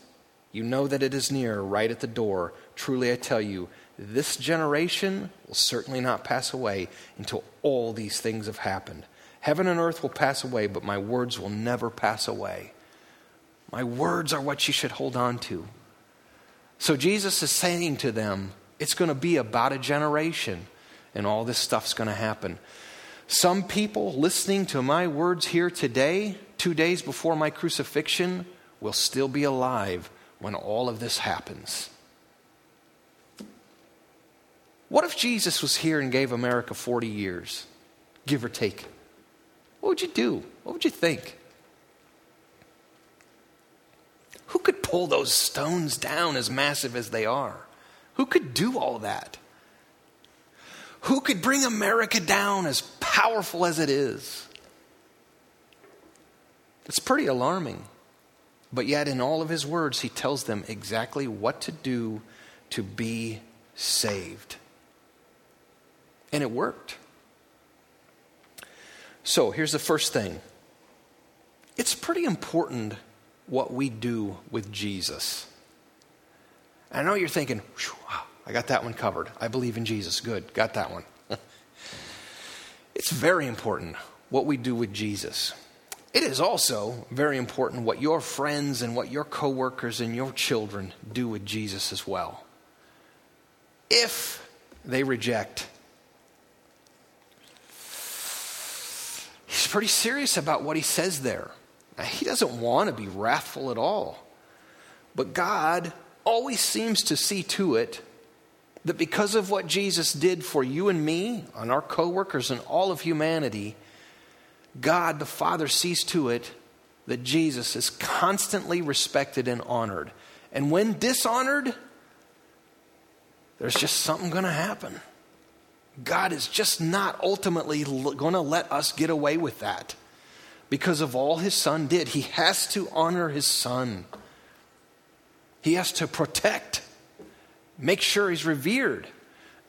you 0.52 0.64
know 0.64 0.88
that 0.88 1.04
it 1.04 1.14
is 1.14 1.32
near, 1.32 1.60
right 1.60 1.92
at 1.92 2.00
the 2.00 2.08
door. 2.08 2.54
Truly 2.76 3.12
I 3.12 3.18
tell 3.18 3.42
you, 3.42 3.68
this 3.98 4.38
generation 4.38 5.30
will 5.48 5.56
certainly 5.56 6.00
not 6.00 6.24
pass 6.24 6.54
away 6.54 6.88
until 7.18 7.44
all 7.62 7.92
these 7.92 8.22
things 8.22 8.46
have 8.46 8.60
happened. 8.60 9.06
Heaven 9.42 9.68
and 9.68 9.80
earth 9.80 10.02
will 10.02 10.10
pass 10.10 10.44
away, 10.44 10.68
but 10.68 10.84
my 10.84 10.98
words 10.98 11.38
will 11.38 11.50
never 11.50 11.90
pass 11.90 12.28
away. 12.28 12.72
My 13.72 13.84
words 13.84 14.34
are 14.34 14.42
what 14.42 14.68
you 14.68 14.74
should 14.74 14.92
hold 14.92 15.16
on 15.16 15.38
to. 15.40 15.68
So 16.78 16.96
Jesus 16.96 17.44
is 17.44 17.52
saying 17.52 17.98
to 17.98 18.12
them, 18.12 18.54
it's 18.80 18.94
going 18.94 19.10
to 19.10 19.16
be 19.16 19.36
about 19.36 19.74
a 19.74 19.78
generation, 19.78 20.68
and 21.14 21.28
all 21.28 21.44
this 21.44 21.58
stuff's 21.58 21.94
going 21.94 22.08
to 22.08 22.14
happen. 22.14 22.58
Some 23.28 23.64
people 23.64 24.14
listening 24.14 24.66
to 24.68 24.82
my 24.82 25.08
words 25.08 25.48
here 25.48 25.70
today, 25.70 26.38
two 26.58 26.74
days 26.74 27.02
before 27.02 27.36
my 27.36 27.50
crucifixion, 27.50 28.46
will 28.82 28.94
still 28.94 29.28
be 29.28 29.44
alive 29.44 30.10
when 30.40 30.56
all 30.56 30.90
of 30.90 31.00
this 31.00 31.20
happens. 31.20 31.90
What 34.88 35.06
if 35.06 35.16
Jesus 35.16 35.62
was 35.62 35.78
here 35.78 36.00
and 36.00 36.12
gave 36.12 36.32
America 36.32 36.74
40 36.74 37.08
years, 37.08 37.68
give 38.26 38.44
or 38.44 38.50
take? 38.50 38.86
What 39.82 39.90
would 39.90 40.02
you 40.02 40.08
do? 40.08 40.44
What 40.64 40.74
would 40.74 40.84
you 40.84 40.90
think? 40.90 41.38
Who 44.48 44.60
could 44.60 44.82
pull 44.82 45.06
those 45.06 45.32
stones 45.32 45.98
down 45.98 46.36
as 46.36 46.50
massive 46.50 46.96
as 46.96 47.12
they 47.12 47.28
are? 47.28 47.58
Who 48.20 48.26
could 48.26 48.54
do 48.54 48.78
all 48.78 49.00
that? 49.00 49.38
Who 51.04 51.22
could 51.22 51.42
bring 51.42 51.64
America 51.64 52.20
down 52.20 52.66
as 52.66 52.82
powerful 53.00 53.66
as 53.66 53.80
it 53.80 53.90
is? 53.90 54.46
It's 56.86 57.00
pretty 57.00 57.28
alarming. 57.28 57.86
But 58.74 58.88
yet, 58.88 59.08
in 59.08 59.22
all 59.22 59.42
of 59.42 59.48
his 59.48 59.66
words, 59.66 60.02
he 60.02 60.10
tells 60.10 60.44
them 60.44 60.66
exactly 60.68 61.30
what 61.30 61.62
to 61.62 61.72
do 61.72 62.22
to 62.72 62.84
be 62.84 63.40
saved. 63.76 64.58
And 66.34 66.44
it 66.44 66.52
worked. 66.52 66.98
So, 69.24 69.52
here's 69.52 69.72
the 69.72 69.80
first 69.80 70.12
thing 70.12 70.42
it's 71.78 71.96
pretty 71.96 72.26
important 72.26 72.96
what 73.48 73.74
we 73.74 73.90
do 73.90 74.40
with 74.52 74.74
Jesus. 74.74 75.49
I 76.92 77.04
know 77.04 77.14
you're 77.14 77.30
thinking, 77.30 77.62
I 78.46 78.52
got 78.52 78.68
that 78.68 78.84
one 78.84 78.94
covered. 78.94 79.30
I 79.40 79.48
believe 79.48 79.78
in 79.78 79.86
Jesus. 79.86 80.22
Good, 80.22 80.54
got 80.54 80.74
that 80.74 80.92
one. 80.92 81.04
it's 82.96 83.12
very 83.12 83.46
important 83.46 83.96
what 84.30 84.46
we 84.46 84.58
do 84.58 84.74
with 84.74 84.94
Jesus. 84.94 85.54
It 86.14 86.24
is 86.24 86.40
also 86.40 87.06
very 87.12 87.38
important 87.38 87.84
what 87.84 88.02
your 88.02 88.20
friends 88.20 88.82
and 88.82 88.96
what 88.96 89.12
your 89.12 89.24
coworkers 89.24 90.02
and 90.02 90.16
your 90.16 90.32
children 90.32 90.94
do 91.12 91.28
with 91.28 91.46
Jesus 91.46 91.94
as 91.94 92.08
well. 92.08 92.44
If 93.92 94.48
they 94.84 95.04
reject, 95.04 95.68
he's 99.46 99.68
pretty 99.68 99.88
serious 99.88 100.38
about 100.38 100.64
what 100.64 100.76
he 100.76 100.82
says 100.82 101.22
there. 101.22 101.52
Now, 101.98 102.06
he 102.06 102.26
doesn't 102.26 102.60
want 102.60 102.90
to 102.90 102.96
be 102.96 103.08
wrathful 103.08 103.70
at 103.70 103.78
all. 103.78 104.26
But 105.16 105.34
God 105.34 105.94
always 106.24 106.60
seems 106.60 107.04
to 107.04 107.16
see 107.16 107.44
to 107.44 107.76
it 107.76 108.02
that 108.86 108.98
because 108.98 109.36
of 109.36 109.50
what 109.50 109.68
Jesus 109.68 110.14
did 110.14 110.44
for 110.44 110.64
you 110.64 110.90
and 110.90 111.06
me, 111.06 111.44
and 111.56 111.72
our 111.72 111.82
coworkers, 111.82 112.52
and 112.52 112.62
all 112.62 112.92
of 112.92 113.02
humanity, 113.02 113.76
God 114.80 115.20
the 115.20 115.26
Father 115.26 115.68
sees 115.68 116.04
to 116.06 116.30
it 116.30 116.52
that 117.08 117.24
Jesus 117.24 117.76
is 117.76 117.90
constantly 117.90 118.82
respected 118.82 119.48
and 119.48 119.62
honored. 119.62 120.12
And 120.52 120.72
when 120.72 120.98
dishonored, 120.98 121.74
there's 123.60 123.76
just 123.76 123.98
something 123.98 124.30
going 124.30 124.44
to 124.44 124.52
happen. 124.52 125.02
God 126.04 126.32
is 126.32 126.48
just 126.48 126.80
not 126.80 127.20
ultimately 127.22 127.84
going 127.84 128.34
to 128.34 128.42
let 128.42 128.72
us 128.72 128.92
get 128.92 129.10
away 129.10 129.38
with 129.38 129.60
that 129.60 129.96
because 130.70 131.02
of 131.02 131.16
all 131.16 131.38
his 131.38 131.54
son 131.54 131.88
did. 131.88 132.10
He 132.10 132.22
has 132.22 132.68
to 132.74 132.88
honor 132.92 133.30
his 133.30 133.48
son, 133.48 134.06
he 135.62 135.74
has 135.74 135.92
to 135.94 136.08
protect, 136.08 136.82
make 137.78 138.02
sure 138.02 138.30
he's 138.30 138.46
revered. 138.46 139.08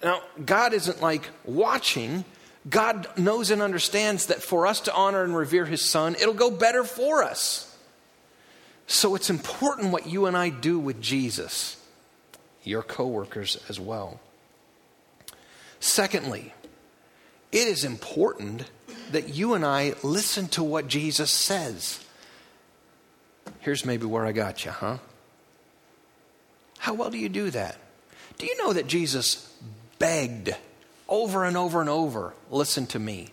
Now, 0.02 0.22
God 0.44 0.72
isn't 0.72 1.02
like 1.02 1.28
watching. 1.44 2.24
God 2.68 3.06
knows 3.18 3.50
and 3.50 3.62
understands 3.62 4.26
that 4.26 4.42
for 4.42 4.66
us 4.66 4.80
to 4.82 4.94
honor 4.94 5.24
and 5.24 5.36
revere 5.36 5.66
his 5.66 5.82
son, 5.82 6.14
it'll 6.14 6.34
go 6.34 6.50
better 6.50 6.84
for 6.84 7.22
us. 7.22 7.66
So 8.86 9.14
it's 9.14 9.30
important 9.30 9.92
what 9.92 10.06
you 10.06 10.26
and 10.26 10.36
I 10.36 10.48
do 10.48 10.78
with 10.78 11.00
Jesus, 11.00 11.76
your 12.64 12.82
coworkers 12.82 13.62
as 13.68 13.78
well. 13.78 14.20
Secondly, 15.78 16.52
it 17.52 17.66
is 17.68 17.84
important 17.84 18.68
that 19.12 19.34
you 19.34 19.54
and 19.54 19.64
I 19.64 19.94
listen 20.02 20.48
to 20.48 20.62
what 20.62 20.86
Jesus 20.86 21.30
says. 21.30 22.04
Here's 23.60 23.84
maybe 23.84 24.06
where 24.06 24.26
I 24.26 24.32
got 24.32 24.64
you, 24.64 24.70
huh? 24.70 24.98
How 26.80 26.94
well 26.94 27.10
do 27.10 27.18
you 27.18 27.28
do 27.28 27.50
that? 27.50 27.76
Do 28.38 28.46
you 28.46 28.56
know 28.58 28.72
that 28.72 28.86
Jesus 28.86 29.54
begged 29.98 30.54
over 31.10 31.44
and 31.44 31.56
over 31.56 31.80
and 31.80 31.90
over, 31.90 32.32
listen 32.50 32.86
to 32.88 32.98
me. 32.98 33.28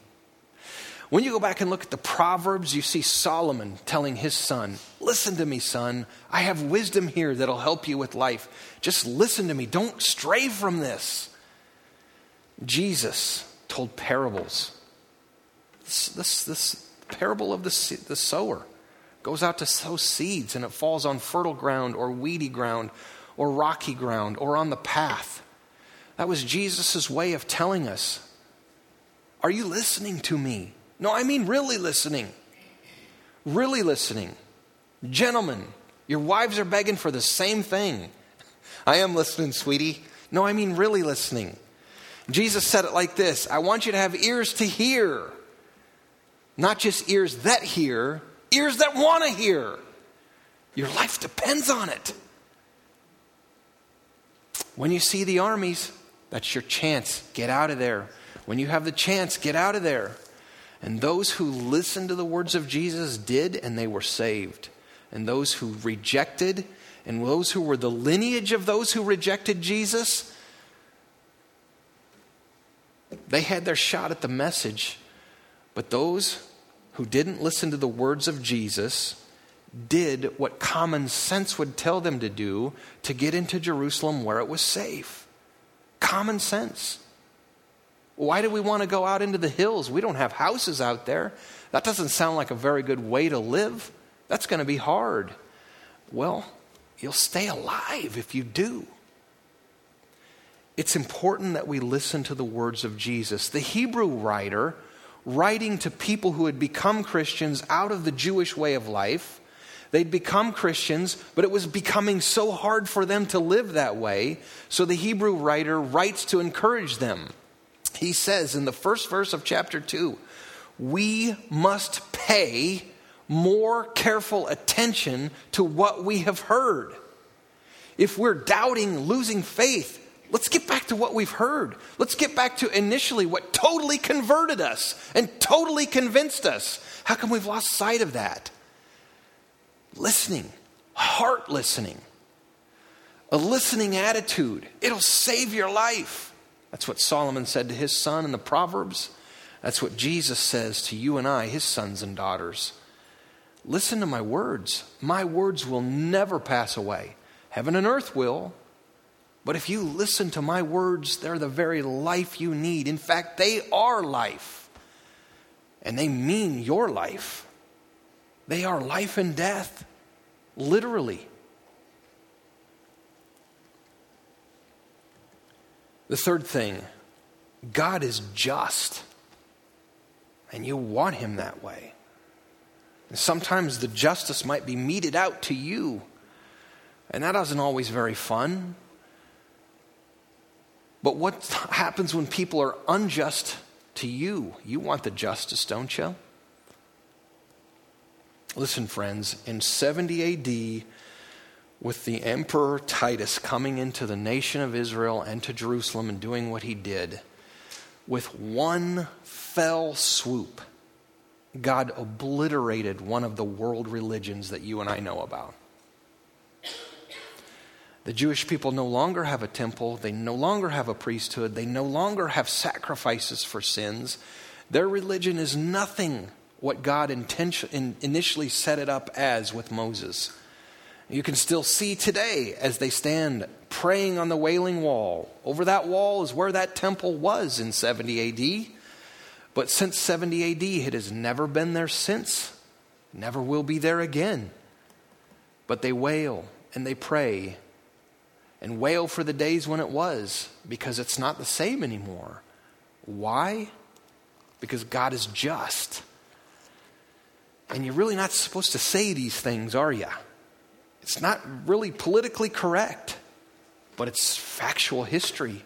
When 1.09 1.23
you 1.23 1.31
go 1.31 1.39
back 1.39 1.61
and 1.61 1.69
look 1.69 1.83
at 1.83 1.91
the 1.91 1.97
Proverbs, 1.97 2.75
you 2.75 2.81
see 2.81 3.01
Solomon 3.01 3.77
telling 3.85 4.17
his 4.17 4.33
son, 4.33 4.77
Listen 4.99 5.37
to 5.37 5.45
me, 5.45 5.59
son. 5.59 6.05
I 6.29 6.41
have 6.41 6.63
wisdom 6.63 7.07
here 7.07 7.33
that'll 7.33 7.59
help 7.59 7.87
you 7.87 7.97
with 7.97 8.13
life. 8.13 8.77
Just 8.81 9.05
listen 9.05 9.47
to 9.47 9.53
me. 9.53 9.65
Don't 9.65 10.01
stray 10.01 10.49
from 10.49 10.79
this. 10.79 11.29
Jesus 12.65 13.49
told 13.69 13.95
parables. 13.95 14.77
This, 15.85 16.09
this, 16.09 16.43
this 16.43 16.89
parable 17.07 17.53
of 17.53 17.63
the, 17.63 17.99
the 18.09 18.17
sower 18.17 18.65
goes 19.23 19.43
out 19.43 19.59
to 19.59 19.65
sow 19.65 19.95
seeds 19.95 20.55
and 20.57 20.65
it 20.65 20.71
falls 20.71 21.05
on 21.05 21.19
fertile 21.19 21.53
ground 21.53 21.95
or 21.95 22.11
weedy 22.11 22.49
ground 22.49 22.89
or 23.37 23.51
rocky 23.51 23.93
ground 23.93 24.37
or 24.39 24.57
on 24.57 24.69
the 24.69 24.75
path. 24.75 25.43
That 26.17 26.27
was 26.27 26.43
Jesus' 26.43 27.09
way 27.09 27.33
of 27.33 27.47
telling 27.47 27.87
us 27.87 28.19
Are 29.41 29.51
you 29.51 29.65
listening 29.65 30.19
to 30.21 30.37
me? 30.37 30.73
No, 30.99 31.13
I 31.13 31.23
mean 31.23 31.45
really 31.45 31.77
listening. 31.77 32.27
Really 33.45 33.83
listening. 33.83 34.35
Gentlemen, 35.09 35.63
your 36.07 36.19
wives 36.19 36.57
are 36.57 36.65
begging 36.65 36.95
for 36.95 37.11
the 37.11 37.21
same 37.21 37.61
thing. 37.61 38.09
I 38.87 38.97
am 38.97 39.15
listening, 39.15 39.51
sweetie. 39.51 40.01
No, 40.31 40.45
I 40.45 40.53
mean 40.53 40.75
really 40.75 41.03
listening. 41.03 41.55
Jesus 42.29 42.65
said 42.65 42.83
it 42.85 42.93
like 42.93 43.15
this 43.15 43.47
I 43.49 43.59
want 43.59 43.85
you 43.85 43.91
to 43.91 43.97
have 43.97 44.15
ears 44.15 44.53
to 44.55 44.65
hear, 44.65 45.21
not 46.57 46.79
just 46.79 47.09
ears 47.09 47.37
that 47.37 47.63
hear, 47.63 48.21
ears 48.51 48.77
that 48.77 48.95
want 48.95 49.23
to 49.23 49.29
hear. 49.29 49.77
Your 50.75 50.89
life 50.89 51.19
depends 51.19 51.69
on 51.69 51.89
it. 51.89 52.13
When 54.77 54.91
you 54.91 54.99
see 54.99 55.25
the 55.25 55.39
armies, 55.39 55.91
that's 56.29 56.53
your 56.55 56.61
chance. 56.61 57.27
Get 57.33 57.49
out 57.49 57.71
of 57.71 57.79
there. 57.79 58.07
When 58.45 58.59
you 58.59 58.67
have 58.67 58.85
the 58.85 58.91
chance, 58.91 59.35
get 59.35 59.55
out 59.55 59.75
of 59.75 59.81
there. 59.81 60.11
And 60.83 61.01
those 61.01 61.31
who 61.31 61.45
listened 61.45 62.09
to 62.09 62.15
the 62.15 62.23
words 62.23 62.53
of 62.53 62.67
Jesus 62.67 63.17
did, 63.17 63.55
and 63.55 63.77
they 63.77 63.87
were 63.87 64.01
saved. 64.01 64.69
And 65.11 65.27
those 65.27 65.53
who 65.53 65.75
rejected, 65.81 66.63
and 67.07 67.25
those 67.25 67.51
who 67.51 67.61
were 67.61 67.75
the 67.75 67.89
lineage 67.89 68.51
of 68.51 68.67
those 68.67 68.93
who 68.93 69.01
rejected 69.01 69.63
Jesus, 69.63 70.35
they 73.27 73.41
had 73.41 73.65
their 73.65 73.75
shot 73.75 74.11
at 74.11 74.21
the 74.21 74.27
message. 74.27 74.99
But 75.73 75.89
those 75.89 76.47
who 76.93 77.05
didn't 77.05 77.41
listen 77.41 77.71
to 77.71 77.77
the 77.77 77.87
words 77.87 78.27
of 78.27 78.43
Jesus 78.43 79.23
did 79.89 80.37
what 80.39 80.59
common 80.59 81.07
sense 81.07 81.59
would 81.59 81.77
tell 81.77 82.01
them 82.01 82.19
to 82.19 82.29
do 82.29 82.73
to 83.03 83.13
get 83.13 83.33
into 83.33 83.59
Jerusalem 83.59 84.23
where 84.23 84.39
it 84.39 84.47
was 84.47 84.61
safe. 84.61 85.27
Common 85.99 86.39
sense. 86.39 86.99
Why 88.15 88.41
do 88.41 88.49
we 88.49 88.59
want 88.59 88.81
to 88.81 88.87
go 88.87 89.05
out 89.05 89.21
into 89.21 89.37
the 89.37 89.49
hills? 89.49 89.91
We 89.91 90.01
don't 90.01 90.15
have 90.15 90.31
houses 90.31 90.81
out 90.81 91.05
there. 91.05 91.33
That 91.71 91.83
doesn't 91.83 92.09
sound 92.09 92.35
like 92.35 92.49
a 92.49 92.55
very 92.55 92.81
good 92.81 92.99
way 92.99 93.29
to 93.29 93.37
live. 93.37 93.91
That's 94.27 94.47
going 94.47 94.59
to 94.59 94.65
be 94.65 94.77
hard. 94.77 95.31
Well, 96.11 96.45
you'll 96.99 97.11
stay 97.11 97.47
alive 97.47 98.17
if 98.17 98.33
you 98.33 98.43
do. 98.43 98.87
It's 100.77 100.95
important 100.95 101.53
that 101.53 101.67
we 101.67 101.79
listen 101.79 102.23
to 102.23 102.35
the 102.35 102.43
words 102.43 102.83
of 102.83 102.97
Jesus. 102.97 103.49
The 103.49 103.59
Hebrew 103.59 104.07
writer, 104.07 104.75
writing 105.25 105.77
to 105.79 105.91
people 105.91 106.33
who 106.33 106.45
had 106.45 106.59
become 106.59 107.03
Christians 107.03 107.63
out 107.69 107.91
of 107.91 108.05
the 108.05 108.11
Jewish 108.11 108.55
way 108.55 108.75
of 108.75 108.87
life, 108.87 109.41
They'd 109.91 110.11
become 110.11 110.51
Christians, 110.51 111.23
but 111.35 111.45
it 111.45 111.51
was 111.51 111.65
becoming 111.65 112.21
so 112.21 112.51
hard 112.51 112.89
for 112.89 113.05
them 113.05 113.25
to 113.27 113.39
live 113.39 113.73
that 113.73 113.95
way. 113.95 114.39
So 114.69 114.85
the 114.85 114.95
Hebrew 114.95 115.35
writer 115.35 115.79
writes 115.79 116.25
to 116.25 116.39
encourage 116.39 116.97
them. 116.97 117.29
He 117.95 118.13
says 118.13 118.55
in 118.55 118.65
the 118.65 118.73
first 118.73 119.09
verse 119.09 119.33
of 119.33 119.43
chapter 119.43 119.79
2 119.79 120.17
We 120.77 121.35
must 121.49 122.11
pay 122.11 122.83
more 123.27 123.85
careful 123.91 124.47
attention 124.47 125.31
to 125.53 125.63
what 125.63 126.03
we 126.03 126.19
have 126.19 126.41
heard. 126.41 126.93
If 127.97 128.17
we're 128.17 128.35
doubting, 128.35 128.99
losing 128.99 129.41
faith, 129.41 130.03
let's 130.29 130.49
get 130.49 130.67
back 130.67 130.87
to 130.87 130.95
what 130.95 131.13
we've 131.13 131.31
heard. 131.31 131.75
Let's 131.97 132.15
get 132.15 132.35
back 132.35 132.57
to 132.57 132.77
initially 132.77 133.25
what 133.25 133.53
totally 133.53 133.97
converted 133.97 134.61
us 134.61 134.95
and 135.15 135.29
totally 135.39 135.85
convinced 135.85 136.45
us. 136.45 136.79
How 137.05 137.15
come 137.15 137.29
we've 137.29 137.45
lost 137.45 137.71
sight 137.71 138.01
of 138.01 138.13
that? 138.13 138.51
Listening, 139.97 140.51
heart 140.93 141.49
listening, 141.49 142.01
a 143.31 143.37
listening 143.37 143.95
attitude. 143.95 144.67
It'll 144.81 144.99
save 144.99 145.53
your 145.53 145.71
life. 145.71 146.33
That's 146.71 146.87
what 146.87 146.99
Solomon 146.99 147.45
said 147.45 147.69
to 147.69 147.75
his 147.75 147.95
son 147.95 148.25
in 148.25 148.31
the 148.31 148.37
Proverbs. 148.37 149.09
That's 149.61 149.81
what 149.81 149.97
Jesus 149.97 150.39
says 150.39 150.81
to 150.83 150.95
you 150.95 151.17
and 151.17 151.27
I, 151.27 151.47
his 151.47 151.63
sons 151.63 152.03
and 152.03 152.15
daughters. 152.15 152.73
Listen 153.65 153.99
to 153.99 154.05
my 154.05 154.21
words. 154.21 154.83
My 155.01 155.25
words 155.25 155.65
will 155.65 155.81
never 155.81 156.39
pass 156.39 156.77
away. 156.77 157.15
Heaven 157.49 157.75
and 157.75 157.87
earth 157.87 158.15
will. 158.15 158.53
But 159.43 159.55
if 159.55 159.69
you 159.69 159.81
listen 159.81 160.29
to 160.31 160.41
my 160.41 160.61
words, 160.61 161.17
they're 161.17 161.39
the 161.39 161.47
very 161.47 161.81
life 161.81 162.39
you 162.39 162.53
need. 162.53 162.87
In 162.87 162.97
fact, 162.97 163.37
they 163.37 163.61
are 163.71 164.03
life. 164.03 164.69
And 165.81 165.97
they 165.97 166.09
mean 166.09 166.59
your 166.59 166.89
life. 166.89 167.46
They 168.47 168.63
are 168.63 168.79
life 168.79 169.17
and 169.17 169.35
death, 169.35 169.85
literally. 170.55 171.27
The 176.07 176.17
third 176.17 176.45
thing 176.45 176.81
God 177.73 178.03
is 178.03 178.21
just, 178.33 179.03
and 180.51 180.65
you 180.65 180.77
want 180.77 181.15
Him 181.15 181.35
that 181.35 181.61
way. 181.63 181.93
And 183.09 183.17
Sometimes 183.17 183.79
the 183.79 183.87
justice 183.87 184.45
might 184.45 184.65
be 184.65 184.75
meted 184.75 185.15
out 185.15 185.41
to 185.43 185.53
you. 185.53 186.01
And 187.09 187.23
that 187.23 187.35
isn't 187.35 187.59
always 187.59 187.89
very 187.89 188.13
fun. 188.13 188.75
But 191.03 191.15
what 191.15 191.45
happens 191.71 192.13
when 192.13 192.27
people 192.27 192.59
are 192.61 192.75
unjust 192.87 193.57
to 193.95 194.07
you? 194.07 194.55
You 194.65 194.79
want 194.79 195.03
the 195.03 195.11
justice, 195.11 195.63
don't 195.63 195.97
you? 195.97 196.15
Listen, 198.57 198.87
friends, 198.87 199.35
in 199.45 199.61
70 199.61 200.33
AD, 200.33 200.83
with 201.79 202.05
the 202.05 202.23
Emperor 202.23 202.79
Titus 202.79 203.37
coming 203.37 203.77
into 203.77 204.07
the 204.07 204.15
nation 204.15 204.61
of 204.61 204.73
Israel 204.73 205.21
and 205.21 205.43
to 205.43 205.53
Jerusalem 205.53 206.09
and 206.09 206.19
doing 206.19 206.49
what 206.49 206.63
he 206.63 206.73
did, 206.73 207.21
with 208.07 208.33
one 208.33 209.09
fell 209.21 209.93
swoop, 209.93 210.59
God 211.61 211.91
obliterated 211.95 212.99
one 212.99 213.23
of 213.23 213.35
the 213.35 213.43
world 213.43 213.87
religions 213.87 214.49
that 214.49 214.61
you 214.61 214.81
and 214.81 214.89
I 214.89 215.01
know 215.01 215.19
about. 215.19 215.53
The 218.05 218.13
Jewish 218.13 218.47
people 218.47 218.71
no 218.71 218.87
longer 218.87 219.25
have 219.25 219.43
a 219.43 219.47
temple, 219.47 219.97
they 219.97 220.11
no 220.11 220.33
longer 220.33 220.69
have 220.69 220.87
a 220.87 220.95
priesthood, 220.95 221.53
they 221.53 221.67
no 221.67 221.83
longer 221.83 222.29
have 222.29 222.49
sacrifices 222.49 223.43
for 223.43 223.61
sins. 223.61 224.17
Their 224.71 224.89
religion 224.89 225.37
is 225.37 225.55
nothing 225.55 226.31
what 226.59 226.81
God 226.81 227.11
initially 227.11 228.49
set 228.49 228.79
it 228.79 228.89
up 228.89 229.09
as 229.15 229.53
with 229.53 229.71
Moses. 229.71 230.35
You 231.09 231.23
can 231.23 231.35
still 231.35 231.63
see 231.63 231.95
today 231.95 232.55
as 232.59 232.79
they 232.79 232.89
stand 232.89 233.45
praying 233.69 234.17
on 234.17 234.29
the 234.29 234.35
Wailing 234.35 234.81
Wall. 234.81 235.33
Over 235.45 235.65
that 235.65 235.87
wall 235.87 236.23
is 236.23 236.33
where 236.33 236.51
that 236.51 236.75
temple 236.75 237.13
was 237.13 237.59
in 237.59 237.71
70 237.71 238.65
AD. 238.65 238.71
But 239.53 239.69
since 239.69 239.97
70 239.97 240.51
AD, 240.51 240.63
it 240.63 240.93
has 240.93 241.11
never 241.11 241.47
been 241.47 241.73
there 241.73 241.87
since, 241.87 242.55
never 243.13 243.41
will 243.41 243.63
be 243.63 243.77
there 243.77 244.01
again. 244.01 244.51
But 245.65 245.81
they 245.81 245.93
wail 245.93 246.45
and 246.73 246.85
they 246.85 246.95
pray 246.95 247.57
and 248.61 248.79
wail 248.79 249.07
for 249.07 249.23
the 249.23 249.33
days 249.33 249.67
when 249.67 249.79
it 249.79 249.89
was 249.89 250.49
because 250.67 250.99
it's 250.99 251.19
not 251.19 251.37
the 251.37 251.45
same 251.45 251.83
anymore. 251.83 252.41
Why? 253.05 253.69
Because 254.59 254.83
God 254.83 255.13
is 255.13 255.27
just. 255.27 256.03
And 257.69 257.85
you're 257.85 257.93
really 257.93 258.15
not 258.15 258.31
supposed 258.31 258.71
to 258.71 258.79
say 258.79 259.13
these 259.13 259.39
things, 259.39 259.75
are 259.75 259.91
you? 259.91 260.07
It's 261.01 261.21
not 261.21 261.41
really 261.67 261.91
politically 261.91 262.49
correct, 262.49 263.17
but 263.95 264.07
it's 264.07 264.37
factual 264.37 265.03
history. 265.03 265.63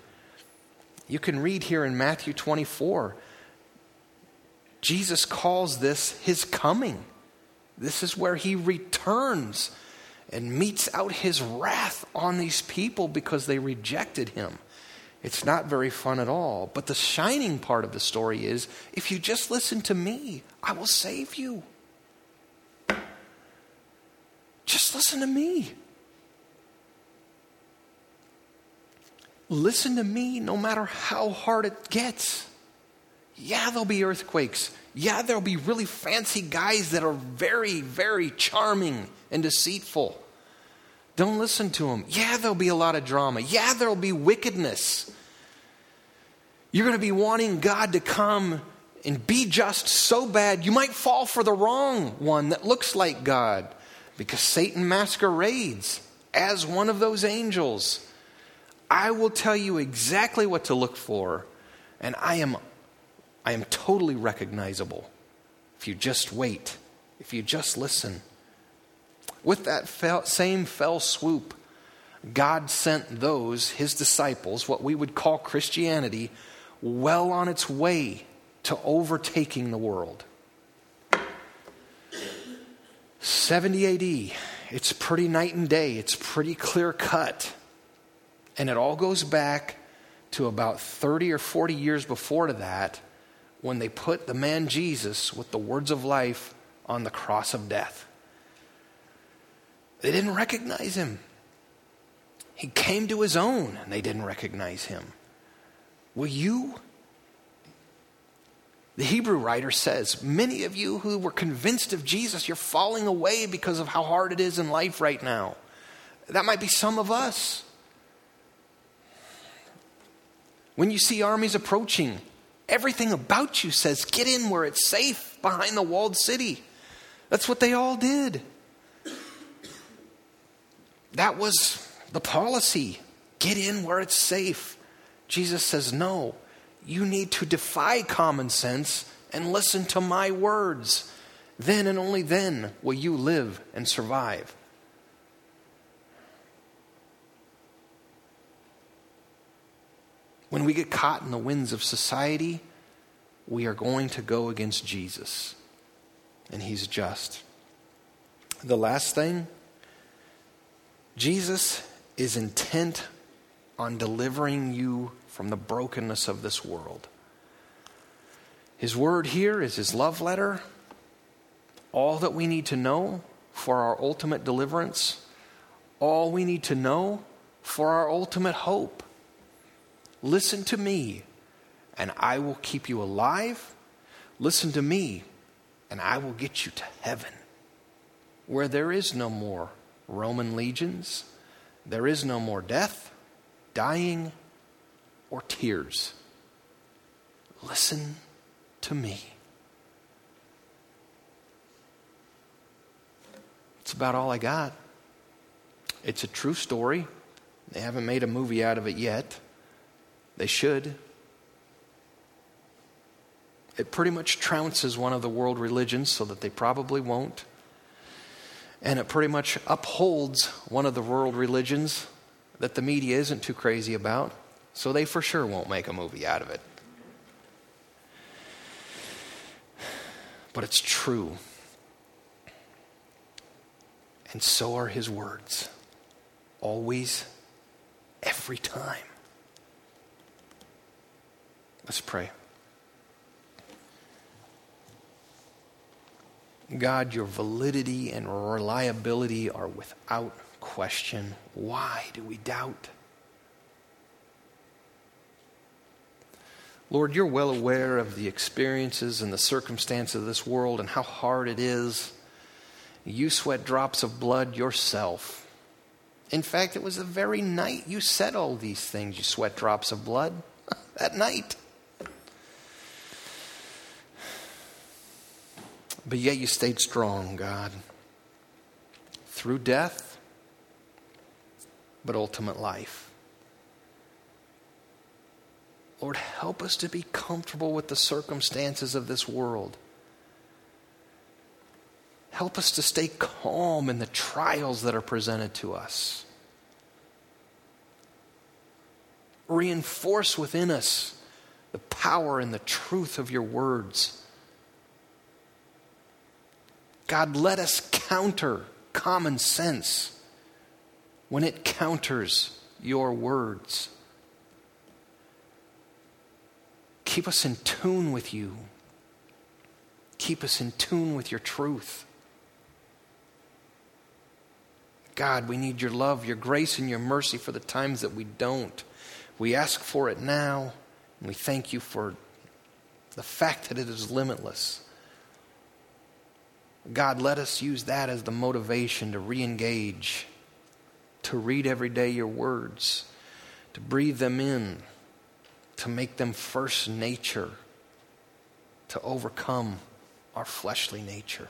You 1.07 1.19
can 1.19 1.39
read 1.39 1.63
here 1.63 1.83
in 1.83 1.97
Matthew 1.97 2.33
24 2.33 3.15
Jesus 4.81 5.25
calls 5.25 5.77
this 5.77 6.17
his 6.23 6.43
coming. 6.43 7.05
This 7.77 8.03
is 8.03 8.17
where 8.17 8.35
he 8.35 8.55
returns 8.55 9.71
and 10.31 10.57
metes 10.57 10.89
out 10.93 11.11
his 11.11 11.41
wrath 11.41 12.05
on 12.15 12.37
these 12.37 12.61
people 12.63 13.07
because 13.07 13.45
they 13.45 13.59
rejected 13.59 14.29
him. 14.29 14.57
It's 15.23 15.45
not 15.45 15.67
very 15.67 15.91
fun 15.91 16.19
at 16.19 16.27
all. 16.27 16.71
But 16.73 16.87
the 16.87 16.95
shining 16.95 17.59
part 17.59 17.85
of 17.85 17.91
the 17.91 17.99
story 17.99 18.45
is 18.45 18.67
if 18.93 19.11
you 19.11 19.19
just 19.19 19.51
listen 19.51 19.81
to 19.81 19.93
me, 19.93 20.43
I 20.63 20.73
will 20.73 20.87
save 20.87 21.35
you. 21.35 21.63
Just 24.71 24.95
listen 24.95 25.19
to 25.19 25.27
me. 25.27 25.69
Listen 29.49 29.97
to 29.97 30.03
me 30.05 30.39
no 30.39 30.55
matter 30.55 30.85
how 30.85 31.31
hard 31.31 31.65
it 31.65 31.89
gets. 31.89 32.47
Yeah, 33.35 33.69
there'll 33.69 33.83
be 33.83 34.05
earthquakes. 34.05 34.73
Yeah, 34.93 35.23
there'll 35.23 35.41
be 35.41 35.57
really 35.57 35.83
fancy 35.83 36.41
guys 36.41 36.91
that 36.91 37.03
are 37.03 37.11
very, 37.11 37.81
very 37.81 38.31
charming 38.31 39.09
and 39.29 39.43
deceitful. 39.43 40.17
Don't 41.17 41.37
listen 41.37 41.69
to 41.71 41.87
them. 41.87 42.05
Yeah, 42.07 42.37
there'll 42.37 42.55
be 42.55 42.69
a 42.69 42.75
lot 42.75 42.95
of 42.95 43.03
drama. 43.03 43.41
Yeah, 43.41 43.73
there'll 43.73 43.97
be 43.97 44.13
wickedness. 44.13 45.11
You're 46.71 46.85
going 46.85 46.97
to 46.97 47.01
be 47.01 47.11
wanting 47.11 47.59
God 47.59 47.91
to 47.91 47.99
come 47.99 48.61
and 49.03 49.27
be 49.27 49.47
just 49.47 49.89
so 49.89 50.25
bad, 50.25 50.65
you 50.65 50.71
might 50.71 50.91
fall 50.91 51.25
for 51.25 51.43
the 51.43 51.51
wrong 51.51 52.11
one 52.19 52.49
that 52.49 52.65
looks 52.65 52.95
like 52.95 53.25
God 53.25 53.67
because 54.17 54.39
Satan 54.39 54.87
masquerades 54.87 56.01
as 56.33 56.65
one 56.65 56.89
of 56.89 56.99
those 56.99 57.23
angels. 57.23 58.05
I 58.89 59.11
will 59.11 59.29
tell 59.29 59.55
you 59.55 59.77
exactly 59.77 60.45
what 60.45 60.65
to 60.65 60.75
look 60.75 60.97
for, 60.97 61.45
and 61.99 62.15
I 62.19 62.35
am 62.35 62.57
I 63.45 63.53
am 63.53 63.63
totally 63.65 64.15
recognizable 64.15 65.09
if 65.79 65.87
you 65.87 65.95
just 65.95 66.31
wait, 66.31 66.77
if 67.19 67.33
you 67.33 67.41
just 67.41 67.77
listen. 67.77 68.21
With 69.43 69.65
that 69.65 69.87
fell, 69.87 70.25
same 70.25 70.65
fell 70.65 70.99
swoop, 70.99 71.55
God 72.33 72.69
sent 72.69 73.19
those, 73.19 73.71
his 73.71 73.95
disciples, 73.95 74.67
what 74.67 74.83
we 74.83 74.93
would 74.93 75.15
call 75.15 75.39
Christianity, 75.39 76.29
well 76.81 77.31
on 77.31 77.47
its 77.47 77.67
way 77.67 78.25
to 78.63 78.77
overtaking 78.83 79.71
the 79.71 79.77
world. 79.77 80.23
70 83.21 84.31
AD, 84.31 84.37
it's 84.71 84.93
pretty 84.93 85.27
night 85.27 85.53
and 85.53 85.69
day, 85.69 85.97
it's 85.97 86.15
pretty 86.19 86.55
clear 86.55 86.91
cut. 86.91 87.53
And 88.57 88.69
it 88.69 88.77
all 88.77 88.95
goes 88.95 89.23
back 89.23 89.77
to 90.31 90.47
about 90.47 90.79
30 90.79 91.31
or 91.31 91.37
40 91.37 91.73
years 91.73 92.03
before 92.03 92.47
to 92.47 92.53
that 92.53 92.99
when 93.61 93.79
they 93.79 93.89
put 93.89 94.27
the 94.27 94.33
man 94.33 94.67
Jesus 94.67 95.33
with 95.33 95.51
the 95.51 95.57
words 95.57 95.91
of 95.91 96.03
life 96.03 96.53
on 96.87 97.03
the 97.03 97.11
cross 97.11 97.53
of 97.53 97.69
death. 97.69 98.07
They 100.01 100.11
didn't 100.11 100.33
recognize 100.33 100.95
him. 100.95 101.19
He 102.55 102.67
came 102.67 103.07
to 103.07 103.21
his 103.21 103.37
own 103.37 103.77
and 103.83 103.93
they 103.93 104.01
didn't 104.01 104.25
recognize 104.25 104.85
him. 104.85 105.13
Will 106.15 106.27
you? 106.27 106.75
The 109.01 109.07
Hebrew 109.07 109.37
writer 109.37 109.71
says, 109.71 110.21
Many 110.21 110.63
of 110.65 110.75
you 110.75 110.99
who 110.99 111.17
were 111.17 111.31
convinced 111.31 111.91
of 111.91 112.05
Jesus, 112.05 112.47
you're 112.47 112.55
falling 112.55 113.07
away 113.07 113.47
because 113.47 113.79
of 113.79 113.87
how 113.87 114.03
hard 114.03 114.31
it 114.31 114.39
is 114.39 114.59
in 114.59 114.69
life 114.69 115.01
right 115.01 115.23
now. 115.23 115.55
That 116.29 116.45
might 116.45 116.59
be 116.59 116.67
some 116.67 116.99
of 116.99 117.09
us. 117.09 117.63
When 120.75 120.91
you 120.91 120.99
see 120.99 121.23
armies 121.23 121.55
approaching, 121.55 122.19
Everything 122.69 123.11
about 123.11 123.63
you 123.63 123.71
says, 123.71 124.05
get 124.05 124.27
in 124.27 124.51
where 124.51 124.65
it's 124.65 124.87
safe 124.87 125.37
behind 125.41 125.75
the 125.75 125.81
walled 125.81 126.15
city. 126.15 126.63
That's 127.29 127.49
what 127.49 127.59
they 127.59 127.73
all 127.73 127.97
did. 127.97 128.41
That 131.13 131.39
was 131.39 131.91
the 132.13 132.21
policy. 132.21 133.01
Get 133.39 133.57
in 133.57 133.83
where 133.83 133.99
it's 133.99 134.15
safe. 134.15 134.77
Jesus 135.27 135.65
says, 135.65 135.91
no, 135.91 136.35
you 136.85 137.05
need 137.05 137.31
to 137.31 137.45
defy 137.45 138.01
common 138.01 138.49
sense 138.49 139.05
and 139.31 139.51
listen 139.51 139.85
to 139.85 140.01
my 140.01 140.31
words. 140.31 141.11
Then 141.59 141.87
and 141.87 141.99
only 141.99 142.21
then 142.21 142.73
will 142.81 142.93
you 142.93 143.15
live 143.15 143.61
and 143.73 143.87
survive. 143.87 144.55
When 150.49 150.65
we 150.65 150.73
get 150.73 150.89
caught 150.91 151.21
in 151.21 151.31
the 151.31 151.37
winds 151.37 151.71
of 151.71 151.83
society, 151.83 152.59
we 153.47 153.65
are 153.65 153.73
going 153.73 154.09
to 154.09 154.21
go 154.21 154.49
against 154.49 154.85
Jesus. 154.85 155.55
And 156.51 156.61
he's 156.61 156.87
just. 156.87 157.43
The 158.63 158.77
last 158.77 159.15
thing 159.15 159.47
Jesus 161.15 161.87
is 162.17 162.35
intent 162.35 163.07
on 163.79 163.97
delivering 163.97 164.73
you 164.73 165.11
from 165.31 165.49
the 165.49 165.55
brokenness 165.55 166.27
of 166.27 166.41
this 166.41 166.65
world. 166.65 167.07
His 168.77 168.97
word 168.97 169.27
here 169.27 169.61
is 169.61 169.77
his 169.77 169.93
love 169.93 170.19
letter. 170.19 170.61
All 171.93 172.17
that 172.17 172.33
we 172.33 172.47
need 172.47 172.65
to 172.67 172.75
know 172.75 173.21
for 173.53 173.77
our 173.77 173.99
ultimate 174.01 174.43
deliverance, 174.43 175.25
all 176.01 176.31
we 176.31 176.43
need 176.43 176.63
to 176.63 176.75
know 176.75 177.23
for 177.61 177.89
our 177.89 178.09
ultimate 178.09 178.55
hope. 178.55 179.03
Listen 180.21 180.65
to 180.65 180.75
me, 180.77 181.23
and 181.97 182.11
I 182.17 182.37
will 182.39 182.57
keep 182.61 182.89
you 182.89 183.01
alive. 183.01 183.73
Listen 184.37 184.73
to 184.73 184.81
me, 184.81 185.23
and 185.89 186.01
I 186.01 186.17
will 186.17 186.33
get 186.33 186.65
you 186.65 186.73
to 186.73 186.83
heaven, 186.99 187.33
where 188.47 188.67
there 188.67 188.91
is 188.91 189.15
no 189.15 189.29
more 189.29 189.69
Roman 190.09 190.57
legions, 190.57 191.23
there 191.85 192.05
is 192.05 192.25
no 192.25 192.39
more 192.39 192.61
death, 192.61 193.13
dying, 193.73 194.33
or 195.31 195.41
tears. 195.47 196.13
Listen 197.63 198.17
to 198.81 198.93
me. 198.93 199.21
It's 203.81 203.93
about 203.93 204.13
all 204.13 204.29
I 204.31 204.37
got. 204.37 204.73
It's 206.03 206.23
a 206.23 206.27
true 206.27 206.53
story. 206.53 207.07
They 207.71 207.79
haven't 207.79 208.05
made 208.05 208.23
a 208.23 208.27
movie 208.27 208.63
out 208.63 208.77
of 208.77 208.87
it 208.87 208.97
yet. 208.97 209.39
They 210.37 210.47
should. 210.47 210.95
It 213.77 213.91
pretty 213.91 214.11
much 214.11 214.39
trounces 214.39 214.97
one 214.97 215.13
of 215.13 215.21
the 215.21 215.29
world 215.29 215.57
religions 215.57 216.09
so 216.11 216.25
that 216.25 216.41
they 216.41 216.49
probably 216.49 217.01
won't. 217.01 217.45
And 218.81 218.99
it 218.99 219.07
pretty 219.07 219.27
much 219.27 219.57
upholds 219.67 220.47
one 220.67 220.85
of 220.85 220.95
the 220.95 221.01
world 221.01 221.35
religions 221.35 222.07
that 222.59 222.75
the 222.75 222.81
media 222.81 223.17
isn't 223.17 223.43
too 223.43 223.53
crazy 223.53 223.93
about, 223.93 224.33
so 224.73 224.93
they 224.93 225.05
for 225.05 225.21
sure 225.21 225.45
won't 225.45 225.69
make 225.69 225.87
a 225.87 225.93
movie 225.93 226.25
out 226.25 226.41
of 226.41 226.49
it. 226.49 226.61
But 230.53 230.63
it's 230.63 230.79
true. 230.79 231.37
And 234.31 234.41
so 234.41 234.75
are 234.75 234.87
his 234.87 235.09
words. 235.09 235.69
Always, 236.61 237.25
every 238.23 238.57
time. 238.57 239.03
Let's 241.85 242.01
pray. 242.01 242.29
God, 246.77 247.13
your 247.13 247.25
validity 247.25 248.11
and 248.11 248.27
reliability 248.27 249.49
are 249.49 249.67
without 249.67 250.33
question. 250.61 251.35
Why 251.53 252.05
do 252.13 252.23
we 252.23 252.37
doubt? 252.37 252.87
Lord, 256.91 257.15
you're 257.15 257.25
well 257.25 257.49
aware 257.49 257.97
of 257.97 258.17
the 258.17 258.27
experiences 258.27 259.21
and 259.21 259.31
the 259.31 259.37
circumstances 259.37 260.15
of 260.15 260.25
this 260.25 260.45
world 260.45 260.81
and 260.81 260.89
how 260.89 261.03
hard 261.03 261.47
it 261.47 261.57
is. 261.57 262.11
You 263.05 263.29
sweat 263.29 263.63
drops 263.63 264.03
of 264.03 264.19
blood 264.19 264.57
yourself. 264.57 265.47
In 266.31 266.41
fact, 266.41 266.75
it 266.75 266.83
was 266.83 266.97
the 266.97 267.05
very 267.05 267.41
night 267.41 267.85
you 267.87 268.01
said 268.01 268.35
all 268.35 268.57
these 268.57 268.85
things, 268.85 269.17
you 269.17 269.23
sweat 269.23 269.55
drops 269.55 269.93
of 269.93 270.03
blood. 270.03 270.33
that 270.97 271.15
night. 271.15 271.55
But 276.05 276.19
yet 276.19 276.37
you 276.37 276.47
stayed 276.47 276.81
strong, 276.81 277.37
God. 277.37 277.71
Through 279.27 279.59
death, 279.59 280.17
but 282.03 282.17
ultimate 282.17 282.59
life. 282.59 283.10
Lord, 286.01 286.17
help 286.17 286.63
us 286.63 286.75
to 286.77 286.89
be 286.89 287.05
comfortable 287.13 287.73
with 287.73 287.87
the 287.87 287.95
circumstances 287.95 288.95
of 288.95 289.07
this 289.07 289.27
world. 289.27 289.77
Help 292.31 292.57
us 292.57 292.71
to 292.71 292.81
stay 292.81 293.07
calm 293.07 293.87
in 293.87 293.99
the 293.99 294.07
trials 294.07 294.81
that 294.81 294.95
are 294.95 295.01
presented 295.01 295.53
to 295.55 295.73
us. 295.73 296.25
Reinforce 299.47 300.37
within 300.37 300.71
us 300.71 301.15
the 301.71 301.77
power 301.77 302.39
and 302.39 302.53
the 302.53 302.59
truth 302.59 303.19
of 303.19 303.29
your 303.29 303.43
words. 303.43 304.25
God, 307.07 307.35
let 307.35 307.59
us 307.59 307.87
counter 307.91 308.61
common 308.93 309.37
sense 309.37 310.17
when 311.29 311.43
it 311.43 311.63
counters 311.63 312.57
your 312.81 313.13
words. 313.13 313.89
Keep 317.11 317.27
us 317.27 317.43
in 317.43 317.57
tune 317.65 318.13
with 318.13 318.33
you. 318.33 318.55
Keep 320.17 320.45
us 320.45 320.61
in 320.61 320.71
tune 320.71 321.13
with 321.13 321.29
your 321.29 321.41
truth. 321.41 322.05
God, 325.15 325.49
we 325.49 325.57
need 325.57 325.81
your 325.81 325.91
love, 325.91 326.25
your 326.25 326.37
grace, 326.37 326.79
and 326.79 326.89
your 326.89 326.99
mercy 326.99 327.37
for 327.37 327.51
the 327.51 327.59
times 327.59 327.99
that 327.99 328.15
we 328.15 328.23
don't. 328.23 328.81
We 329.37 329.53
ask 329.53 329.81
for 329.81 330.09
it 330.09 330.21
now, 330.21 330.71
and 331.19 331.27
we 331.27 331.33
thank 331.33 331.73
you 331.73 331.81
for 331.81 332.15
the 333.17 333.23
fact 333.23 333.67
that 333.67 333.77
it 333.77 333.89
is 333.89 334.09
limitless. 334.09 334.79
God, 336.93 337.21
let 337.21 337.39
us 337.39 337.61
use 337.61 337.83
that 337.83 338.07
as 338.07 338.23
the 338.23 338.31
motivation 338.31 339.11
to 339.11 339.19
re 339.19 339.43
engage, 339.43 340.27
to 341.23 341.37
read 341.37 341.67
every 341.67 341.89
day 341.89 342.09
your 342.09 342.27
words, 342.27 343.03
to 343.73 343.81
breathe 343.81 344.19
them 344.19 344.39
in, 344.39 344.77
to 345.81 345.89
make 345.89 346.17
them 346.17 346.31
first 346.31 346.87
nature, 346.87 347.49
to 348.87 349.01
overcome 349.01 349.79
our 350.35 350.45
fleshly 350.45 351.01
nature. 351.01 351.47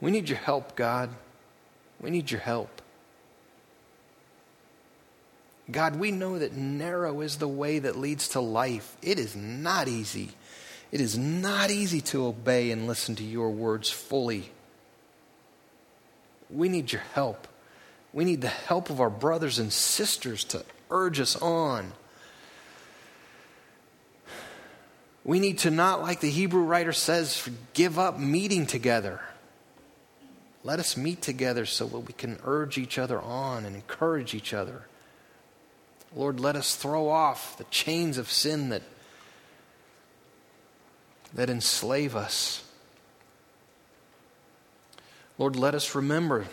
We 0.00 0.10
need 0.10 0.28
your 0.28 0.38
help, 0.38 0.74
God. 0.74 1.10
We 2.00 2.10
need 2.10 2.32
your 2.32 2.40
help. 2.40 2.82
God, 5.70 5.96
we 5.96 6.10
know 6.10 6.38
that 6.40 6.54
narrow 6.54 7.20
is 7.20 7.36
the 7.36 7.46
way 7.46 7.78
that 7.78 7.96
leads 7.96 8.28
to 8.30 8.40
life. 8.40 8.96
It 9.02 9.20
is 9.20 9.36
not 9.36 9.86
easy. 9.86 10.30
It 10.90 11.00
is 11.00 11.16
not 11.16 11.70
easy 11.70 12.00
to 12.00 12.26
obey 12.26 12.72
and 12.72 12.88
listen 12.88 13.14
to 13.16 13.24
your 13.24 13.50
words 13.50 13.88
fully. 13.88 14.50
We 16.50 16.68
need 16.68 16.90
your 16.90 17.02
help. 17.14 17.46
We 18.12 18.24
need 18.24 18.40
the 18.40 18.48
help 18.48 18.90
of 18.90 19.00
our 19.00 19.10
brothers 19.10 19.60
and 19.60 19.72
sisters 19.72 20.42
to 20.44 20.64
urge 20.90 21.20
us 21.20 21.36
on. 21.36 21.92
We 25.28 25.40
need 25.40 25.58
to 25.58 25.70
not, 25.70 26.00
like 26.00 26.20
the 26.20 26.30
Hebrew 26.30 26.62
writer 26.62 26.94
says, 26.94 27.46
give 27.74 27.98
up 27.98 28.18
meeting 28.18 28.64
together. 28.64 29.20
Let 30.64 30.78
us 30.80 30.96
meet 30.96 31.20
together 31.20 31.66
so 31.66 31.86
that 31.86 31.98
we 31.98 32.14
can 32.14 32.38
urge 32.44 32.78
each 32.78 32.98
other 32.98 33.20
on 33.20 33.66
and 33.66 33.76
encourage 33.76 34.32
each 34.32 34.54
other. 34.54 34.86
Lord, 36.16 36.40
let 36.40 36.56
us 36.56 36.76
throw 36.76 37.10
off 37.10 37.58
the 37.58 37.64
chains 37.64 38.16
of 38.16 38.30
sin 38.30 38.70
that, 38.70 38.80
that 41.34 41.50
enslave 41.50 42.16
us. 42.16 42.64
Lord, 45.36 45.56
let 45.56 45.74
us 45.74 45.94
remember 45.94 46.46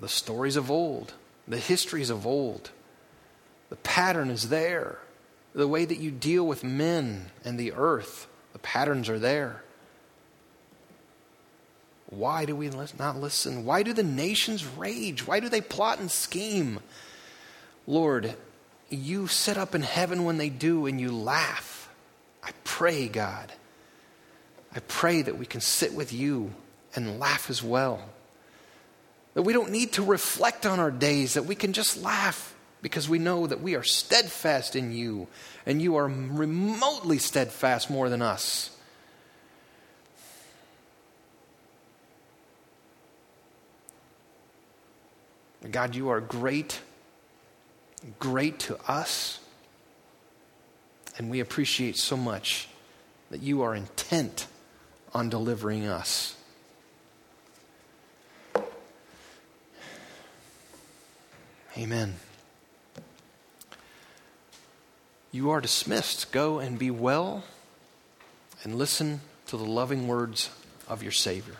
the 0.00 0.08
stories 0.08 0.54
of 0.54 0.70
old, 0.70 1.14
the 1.48 1.58
histories 1.58 2.10
of 2.10 2.28
old. 2.28 2.70
The 3.70 3.76
pattern 3.76 4.30
is 4.30 4.50
there. 4.50 5.00
The 5.54 5.68
way 5.68 5.84
that 5.84 5.98
you 5.98 6.10
deal 6.10 6.46
with 6.46 6.62
men 6.62 7.30
and 7.44 7.58
the 7.58 7.72
earth, 7.72 8.28
the 8.52 8.58
patterns 8.58 9.08
are 9.08 9.18
there. 9.18 9.62
Why 12.10 12.44
do 12.44 12.56
we 12.56 12.68
not 12.68 13.16
listen? 13.16 13.64
Why 13.64 13.82
do 13.82 13.92
the 13.92 14.02
nations 14.02 14.66
rage? 14.66 15.26
Why 15.26 15.40
do 15.40 15.48
they 15.48 15.60
plot 15.60 16.00
and 16.00 16.10
scheme? 16.10 16.80
Lord, 17.86 18.34
you 18.88 19.28
sit 19.28 19.56
up 19.56 19.74
in 19.74 19.82
heaven 19.82 20.24
when 20.24 20.36
they 20.36 20.48
do 20.48 20.86
and 20.86 21.00
you 21.00 21.12
laugh. 21.12 21.88
I 22.42 22.50
pray, 22.64 23.08
God, 23.08 23.52
I 24.74 24.80
pray 24.80 25.22
that 25.22 25.38
we 25.38 25.46
can 25.46 25.60
sit 25.60 25.94
with 25.94 26.12
you 26.12 26.52
and 26.94 27.20
laugh 27.20 27.50
as 27.50 27.62
well. 27.62 28.02
That 29.34 29.42
we 29.42 29.52
don't 29.52 29.70
need 29.70 29.92
to 29.92 30.02
reflect 30.02 30.66
on 30.66 30.80
our 30.80 30.90
days, 30.90 31.34
that 31.34 31.44
we 31.44 31.54
can 31.54 31.72
just 31.72 32.02
laugh 32.02 32.54
because 32.82 33.08
we 33.08 33.18
know 33.18 33.46
that 33.46 33.60
we 33.60 33.74
are 33.74 33.82
steadfast 33.82 34.74
in 34.74 34.92
you 34.92 35.28
and 35.66 35.82
you 35.82 35.96
are 35.96 36.06
remotely 36.06 37.18
steadfast 37.18 37.90
more 37.90 38.08
than 38.08 38.22
us. 38.22 38.70
God, 45.70 45.94
you 45.94 46.08
are 46.08 46.20
great, 46.20 46.80
great 48.18 48.58
to 48.60 48.78
us. 48.90 49.40
And 51.18 51.30
we 51.30 51.40
appreciate 51.40 51.96
so 51.98 52.16
much 52.16 52.68
that 53.30 53.42
you 53.42 53.62
are 53.62 53.74
intent 53.74 54.46
on 55.12 55.28
delivering 55.28 55.86
us. 55.86 56.34
Amen. 61.76 62.14
You 65.32 65.50
are 65.50 65.60
dismissed. 65.60 66.32
Go 66.32 66.58
and 66.58 66.78
be 66.78 66.90
well 66.90 67.44
and 68.62 68.74
listen 68.74 69.20
to 69.46 69.56
the 69.56 69.64
loving 69.64 70.08
words 70.08 70.50
of 70.88 71.02
your 71.02 71.12
Savior. 71.12 71.56